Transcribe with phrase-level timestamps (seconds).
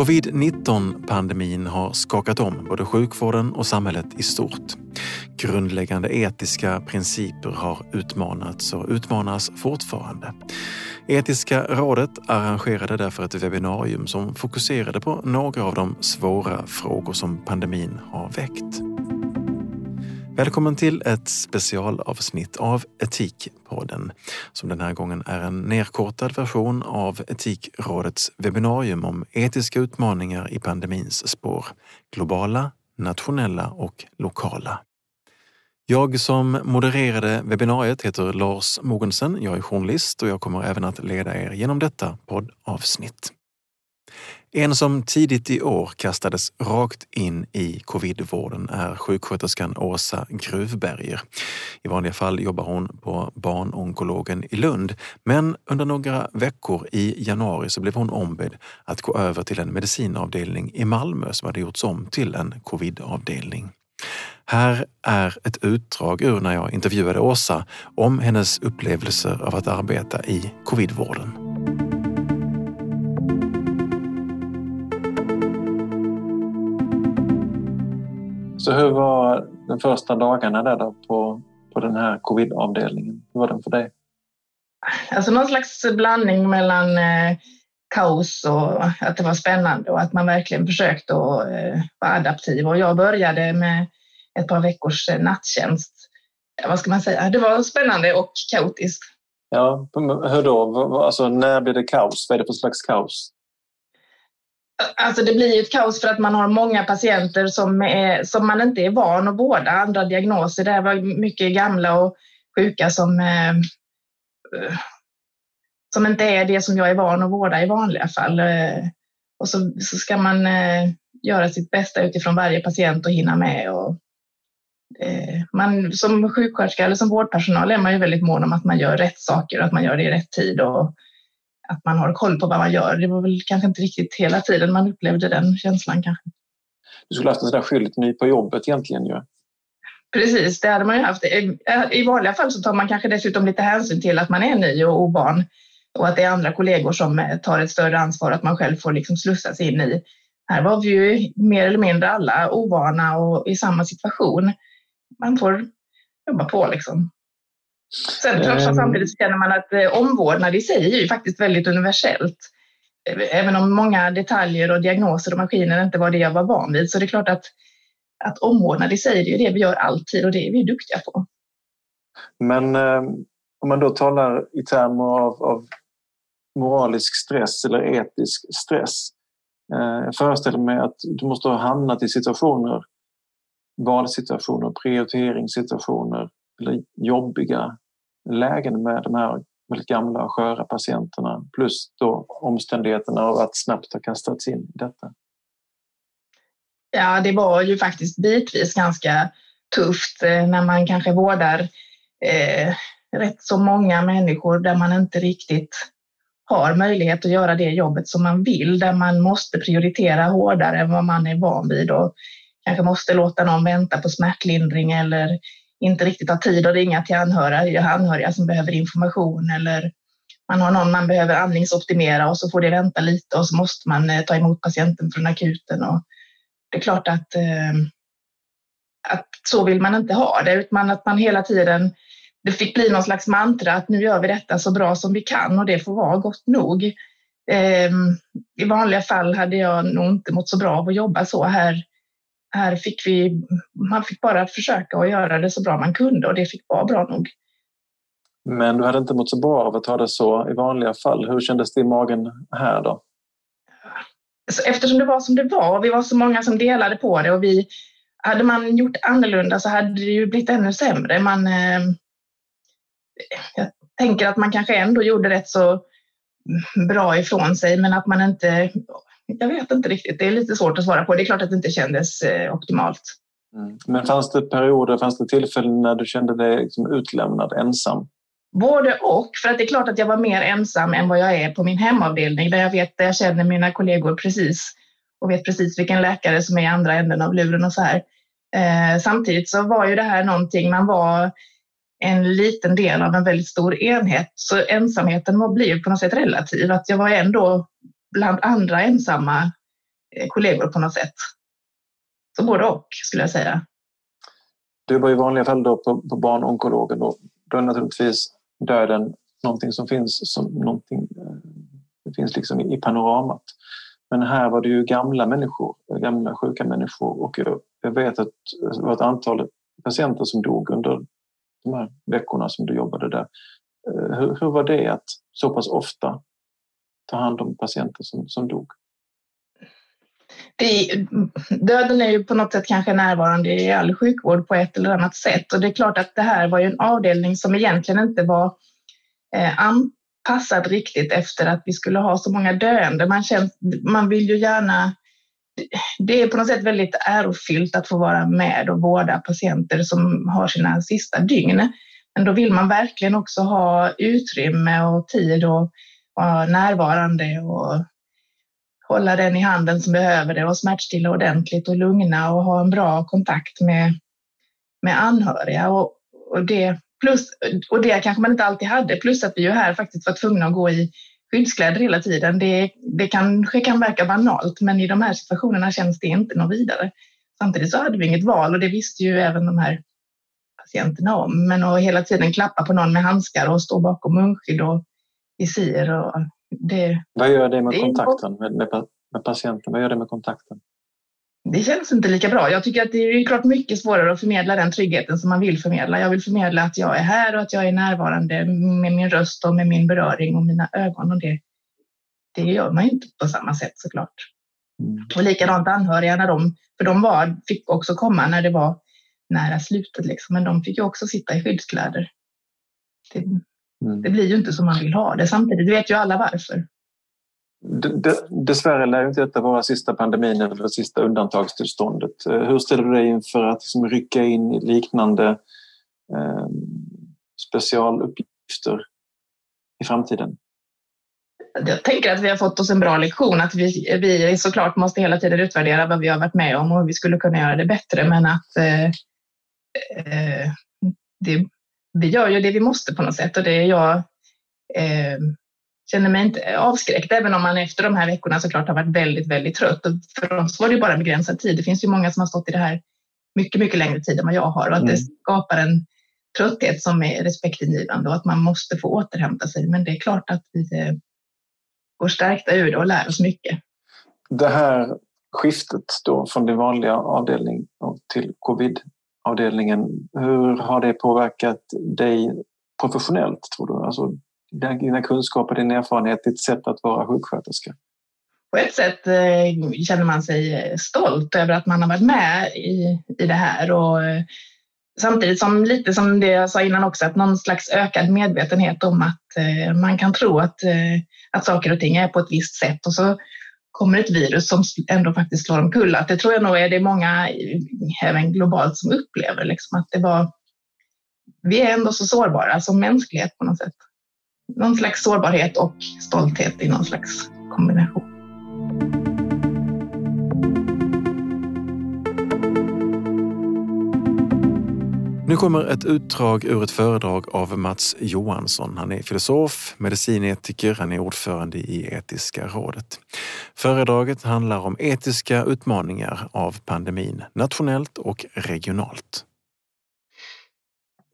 [0.00, 4.72] Covid-19-pandemin har skakat om både sjukvården och samhället i stort.
[5.36, 10.34] Grundläggande etiska principer har utmanats och utmanas fortfarande.
[11.08, 17.44] Etiska rådet arrangerade därför ett webbinarium som fokuserade på några av de svåra frågor som
[17.44, 18.89] pandemin har väckt.
[20.40, 24.12] Välkommen till ett specialavsnitt av Etikpodden
[24.52, 30.58] som den här gången är en nedkortad version av Etikrådets webbinarium om etiska utmaningar i
[30.58, 31.66] pandemins spår.
[32.14, 34.80] Globala, nationella och lokala.
[35.86, 39.42] Jag som modererade webbinariet heter Lars Mogensen.
[39.42, 43.32] Jag är journalist och jag kommer även att leda er genom detta poddavsnitt.
[44.52, 51.20] En som tidigt i år kastades rakt in i covidvården är sjuksköterskan Åsa Gruvberger.
[51.82, 57.70] I vanliga fall jobbar hon på barnonkologen i Lund, men under några veckor i januari
[57.70, 61.84] så blev hon ombedd att gå över till en medicinavdelning i Malmö som hade gjorts
[61.84, 63.70] om till en covidavdelning.
[64.46, 70.24] Här är ett utdrag ur när jag intervjuade Åsa om hennes upplevelser av att arbeta
[70.24, 71.49] i covidvården.
[78.70, 83.22] Så hur var de första dagarna där då på, på den här covidavdelningen?
[83.32, 83.90] Hur var den för dig?
[85.10, 87.36] Alltså någon slags blandning mellan eh,
[87.94, 92.68] kaos och att det var spännande och att man verkligen försökte att eh, vara adaptiv.
[92.68, 93.86] Och jag började med
[94.38, 95.94] ett par veckors eh, nattjänst.
[96.68, 97.30] Vad ska man säga?
[97.30, 99.04] Det var spännande och kaotiskt.
[99.48, 99.88] Ja,
[100.30, 101.02] hur då?
[101.04, 102.26] Alltså, när blir det kaos?
[102.28, 103.30] Vad är det för slags kaos?
[104.96, 108.60] Alltså det blir ett kaos för att man har många patienter som, är, som man
[108.60, 109.70] inte är van att vårda.
[109.70, 110.64] Andra diagnoser.
[110.64, 112.16] Det var mycket gamla och
[112.58, 114.78] sjuka som, eh, eh,
[115.94, 118.38] som inte är det som jag är van att vårda i vanliga fall.
[118.38, 118.84] Eh,
[119.38, 120.90] och så, så ska man eh,
[121.22, 123.72] göra sitt bästa utifrån varje patient och hinna med.
[123.72, 123.96] Och,
[125.00, 128.78] eh, man, som sjuksköterska eller som vårdpersonal är man ju väldigt mån om att man
[128.78, 130.60] gör rätt saker och att man gör det i rätt tid.
[130.60, 130.94] Och,
[131.70, 132.96] att man har koll på vad man gör.
[132.96, 136.24] Det var väl kanske inte riktigt hela tiden man upplevde den känslan kanske.
[137.08, 139.22] Du skulle haft en sån där skylt ny på jobbet egentligen ju.
[140.12, 141.24] Precis, det hade man ju haft.
[141.90, 144.84] I vanliga fall så tar man kanske dessutom lite hänsyn till att man är ny
[144.84, 145.44] och ovan
[145.98, 148.76] och att det är andra kollegor som eh, tar ett större ansvar att man själv
[148.76, 150.02] får liksom slussas in i.
[150.46, 154.52] Här var vi ju mer eller mindre alla ovana och i samma situation.
[155.18, 155.66] Man får
[156.30, 157.10] jobba på liksom.
[158.22, 158.74] Sen klart ehm.
[158.74, 162.38] samtidigt känner man att eh, omvårdnad i sig är ju faktiskt väldigt universellt.
[163.32, 166.90] Även om många detaljer och diagnoser och maskiner inte var det jag var van vid
[166.90, 167.44] så det är klart att,
[168.24, 170.98] att omvårdnad i sig det är det vi gör alltid och det är vi duktiga
[170.98, 171.26] på.
[172.38, 173.02] Men eh,
[173.60, 175.66] om man då talar i termer av, av
[176.58, 179.08] moralisk stress eller etisk stress.
[179.74, 182.82] Eh, jag föreställer mig att du måste ha hamnat i situationer,
[183.82, 186.28] valsituationer, prioriteringssituationer
[186.60, 187.78] eller jobbiga
[188.30, 193.92] lägen med de här väldigt gamla och sköra patienterna plus då omständigheterna av att snabbt
[193.92, 195.12] ha kastats in i detta?
[196.90, 199.30] Ja, det var ju faktiskt bitvis ganska
[199.74, 201.60] tufft eh, när man kanske vårdar
[202.24, 202.74] eh,
[203.16, 205.76] rätt så många människor där man inte riktigt
[206.44, 210.92] har möjlighet att göra det jobbet som man vill, där man måste prioritera hårdare än
[210.92, 212.14] vad man är van vid och
[212.64, 215.38] kanske måste låta någon vänta på smärtlindring eller
[215.80, 219.92] inte riktigt har tid att ringa till anhöriga, anhöriga som behöver information eller
[220.48, 223.88] man har någon man behöver andningsoptimera och så får det vänta lite och så måste
[223.88, 225.82] man eh, ta emot patienten från akuten.
[225.82, 226.02] Och
[226.70, 227.72] det är klart att, eh,
[229.08, 231.94] att så vill man inte ha det, utan att man hela tiden
[232.42, 235.20] det fick bli någon slags mantra att nu gör vi detta så bra som vi
[235.20, 236.94] kan och det får vara gott nog.
[237.50, 238.16] Ehm,
[238.60, 241.84] I vanliga fall hade jag nog inte mått så bra av att jobba så här
[242.50, 243.42] här fick vi,
[243.90, 246.84] man fick bara försöka att göra det så bra man kunde och det fick vara
[246.84, 247.28] bra nog.
[248.44, 251.30] Men du hade inte mått så bra av att ha det så i vanliga fall.
[251.30, 253.02] Hur kändes det i magen här då?
[254.66, 257.32] Eftersom det var som det var och vi var så många som delade på det
[257.32, 257.66] och vi
[258.22, 261.18] hade man gjort annorlunda så hade det ju blivit ännu sämre.
[261.18, 261.80] Man, eh,
[263.56, 265.80] jag tänker att man kanske ändå gjorde rätt så
[266.88, 268.70] bra ifrån sig men att man inte
[269.40, 270.18] jag vet inte riktigt.
[270.18, 271.14] Det är lite svårt att svara på.
[271.14, 273.02] Det är klart att det inte kändes eh, optimalt.
[273.56, 273.78] Mm.
[273.86, 278.08] Men fanns det perioder, fanns det tillfällen när du kände dig liksom utlämnad, ensam?
[278.60, 279.30] Både och.
[279.42, 281.64] För att det är klart att jag var mer ensam än vad jag är på
[281.64, 284.72] min hemavdelning där jag vet, där jag känner mina kollegor precis
[285.20, 288.02] och vet precis vilken läkare som är i andra änden av luren och så här.
[288.56, 291.30] Eh, samtidigt så var ju det här någonting, man var
[292.04, 296.72] en liten del av en väldigt stor enhet, så ensamheten blir på något sätt relativ.
[296.72, 297.66] Att jag var ändå
[298.12, 299.42] bland andra ensamma
[300.16, 301.14] eh, kollegor på något sätt.
[302.38, 303.66] Så både och skulle jag säga.
[304.84, 307.16] Du var i vanliga fall då på, på barnonkologen Då,
[307.50, 308.26] då är naturligtvis
[308.66, 311.50] döden någonting som finns som någonting, eh,
[312.04, 313.42] det finns liksom i panoramat.
[314.10, 317.38] Men här var det ju gamla människor, gamla sjuka människor och
[317.80, 318.28] jag vet att
[318.60, 319.48] det var ett antal
[319.84, 321.00] patienter som dog under
[321.64, 323.26] de här veckorna som du jobbade där.
[323.88, 326.22] Eh, hur, hur var det att så pass ofta
[327.10, 328.66] ta hand om patienter som, som dog?
[330.56, 331.06] Det,
[331.48, 335.16] döden är ju på något sätt kanske närvarande i all sjukvård på ett eller annat
[335.16, 338.22] sätt och det är klart att det här var ju en avdelning som egentligen inte
[338.22, 338.54] var
[339.36, 343.06] eh, anpassad riktigt efter att vi skulle ha så många döende.
[343.06, 344.94] Man, känns, man vill ju gärna
[345.98, 350.28] det är på något sätt väldigt ärofyllt att få vara med och vårda patienter som
[350.28, 351.72] har sina sista dygn.
[352.14, 355.70] Men då vill man verkligen också ha utrymme och tid och
[356.20, 357.84] vara närvarande och
[358.88, 362.70] hålla den i handen som behöver det och smärtstilla ordentligt och lugna och ha en
[362.70, 363.98] bra kontakt med,
[364.82, 365.68] med anhöriga.
[365.68, 365.92] Och,
[366.30, 367.28] och, det, plus,
[367.70, 370.46] och det kanske man inte alltid hade, plus att vi ju här faktiskt var tvungna
[370.46, 370.90] att gå i
[371.30, 372.38] skyddskläder hela tiden.
[372.38, 376.52] Det, det kanske kan verka banalt, men i de här situationerna känns det inte något
[376.52, 376.90] vidare.
[377.38, 379.82] Samtidigt så hade vi inget val och det visste ju även de här
[380.56, 381.48] patienterna om.
[381.48, 384.84] Men att hela tiden klappa på någon med handskar och stå bakom munskydd och
[385.40, 385.90] visir.
[385.90, 386.12] Och
[386.50, 388.68] det, Vad gör det med det kontakten med, med,
[389.12, 389.72] med patienten?
[389.72, 390.60] Vad gör det med kontakten?
[391.44, 392.50] det känns inte lika bra.
[392.50, 395.58] Jag tycker att det är klart mycket svårare att förmedla den tryggheten som man vill
[395.58, 396.00] förmedla.
[396.00, 399.44] Jag vill förmedla att jag är här och att jag är närvarande med min röst
[399.44, 401.12] och med min beröring och mina ögon.
[401.12, 401.40] Och det,
[402.34, 404.14] det gör man inte på samma sätt såklart.
[404.82, 405.04] Mm.
[405.16, 408.78] Och likadant anhöriga, när de, för de var, fick också komma när det var
[409.28, 412.10] nära slutet, liksom, men de fick ju också sitta i skyddskläder.
[413.12, 413.24] Det,
[413.82, 414.02] mm.
[414.02, 415.26] det blir ju inte som man vill ha det.
[415.26, 416.66] Samtidigt vet ju alla varför.
[418.46, 422.26] Dessvärre lär inte detta vara sista pandemin eller sista undantagstillståndet.
[422.26, 425.28] Eh, hur ställer du dig inför att liksom rycka in i liknande
[426.12, 426.46] eh,
[427.48, 428.80] specialuppgifter
[429.80, 430.36] i framtiden?
[431.66, 435.00] Jag tänker att vi har fått oss en bra lektion, att vi, vi såklart måste
[435.00, 437.56] hela tiden utvärdera vad vi har varit med om och hur vi skulle kunna göra
[437.56, 438.84] det bättre, men att eh,
[439.96, 440.50] eh,
[441.20, 441.46] det,
[441.92, 443.96] vi gör ju det vi måste på något sätt och det är jag
[444.74, 445.18] eh,
[445.90, 449.28] känner mig inte avskräckt, även om man efter de här veckorna såklart har varit väldigt,
[449.28, 449.86] väldigt trött.
[449.86, 451.56] Och för oss var det bara begränsad tid.
[451.56, 452.82] Det finns ju många som har stått i det här
[453.34, 454.94] mycket, mycket längre tid än vad jag har och att mm.
[454.94, 455.86] det skapar en
[456.38, 459.66] trötthet som är respektingivande och att man måste få återhämta sig.
[459.66, 460.92] Men det är klart att vi eh,
[461.96, 463.58] går stärkta ur det och lär oss mycket.
[464.30, 464.88] Det här
[465.32, 467.66] skiftet då från din vanliga avdelning
[468.12, 468.32] till
[469.30, 469.80] avdelningen,
[470.12, 471.60] hur har det påverkat
[471.96, 472.30] dig
[472.80, 473.86] professionellt tror du?
[473.86, 474.12] Alltså,
[474.80, 477.74] dina kunskaper, din erfarenhet, ditt sätt att vara sjuksköterska?
[478.50, 482.46] På ett sätt eh, känner man sig eh, stolt över att man har varit med
[482.56, 484.22] i, i det här och eh,
[485.00, 489.02] samtidigt som lite som det jag sa innan också, att någon slags ökad medvetenhet om
[489.02, 489.16] att
[489.80, 490.60] man kan tro att,
[491.30, 493.16] att saker och ting är på ett visst sätt och så
[493.70, 495.94] kommer ett virus som ändå faktiskt slår omkull.
[495.94, 497.28] Att det tror jag nog är det många,
[498.04, 500.32] även globalt, som upplever liksom att det var.
[501.42, 503.72] Vi är ändå så sårbara som mänsklighet på något sätt
[504.56, 508.19] någon slags sårbarhet och stolthet i någon slags kombination.
[515.30, 518.76] Nu kommer ett utdrag ur ett föredrag av Mats Johansson.
[518.78, 523.00] Han är filosof, medicinetiker, han är ordförande i Etiska rådet.
[523.56, 529.24] Föredraget handlar om etiska utmaningar av pandemin, nationellt och regionalt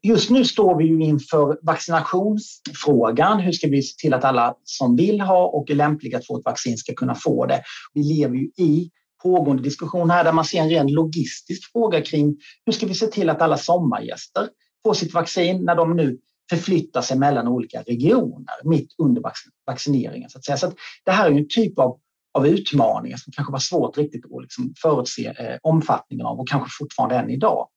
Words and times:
just 0.07 0.29
nu 0.29 0.45
står 0.45 0.77
vi 0.77 0.85
ju 0.85 1.03
inför 1.03 1.59
vaccinationsfrågan. 1.61 3.39
Hur 3.39 3.51
ska 3.51 3.67
vi 3.67 3.81
se 3.81 3.95
till 4.01 4.13
att 4.13 4.23
alla 4.23 4.55
som 4.63 4.95
vill 4.95 5.21
ha 5.21 5.47
och 5.47 5.69
är 5.69 5.75
lämpliga 5.75 6.17
att 6.17 6.27
få 6.27 6.39
ett 6.39 6.45
vaccin 6.45 6.77
ska 6.77 6.93
kunna 6.93 7.15
få 7.15 7.45
det? 7.45 7.61
Vi 7.93 8.03
lever 8.03 8.35
ju 8.35 8.45
i 8.57 8.89
pågående 9.27 9.63
diskussion 9.63 10.09
här 10.09 10.23
där 10.23 10.31
man 10.31 10.45
ser 10.45 10.61
en 10.61 10.69
ren 10.69 10.87
logistisk 10.87 11.71
fråga 11.71 12.01
kring 12.01 12.35
hur 12.65 12.73
ska 12.73 12.87
vi 12.87 12.93
se 12.93 13.07
till 13.07 13.29
att 13.29 13.41
alla 13.41 13.57
sommargäster 13.57 14.49
får 14.85 14.93
sitt 14.93 15.13
vaccin 15.13 15.65
när 15.65 15.75
de 15.75 15.95
nu 15.95 16.17
förflyttar 16.49 17.01
sig 17.01 17.17
mellan 17.17 17.47
olika 17.47 17.81
regioner 17.81 18.55
mitt 18.63 18.95
under 18.97 19.21
vaccineringen. 19.67 20.29
Så 20.29 20.37
att 20.37 20.45
säga. 20.45 20.57
Så 20.57 20.67
att 20.67 20.75
det 21.05 21.11
här 21.11 21.31
är 21.31 21.35
en 21.35 21.47
typ 21.49 21.79
av, 21.79 21.99
av 22.33 22.47
utmaningar 22.47 23.17
som 23.17 23.33
kanske 23.33 23.51
var 23.51 23.59
svårt 23.59 23.97
riktigt 23.97 24.25
att 24.25 24.41
liksom 24.41 24.73
förutse 24.81 25.27
eh, 25.27 25.57
omfattningen 25.63 26.25
av 26.25 26.39
och 26.39 26.47
kanske 26.47 26.69
fortfarande 26.79 27.15
än 27.15 27.29
idag. 27.29 27.67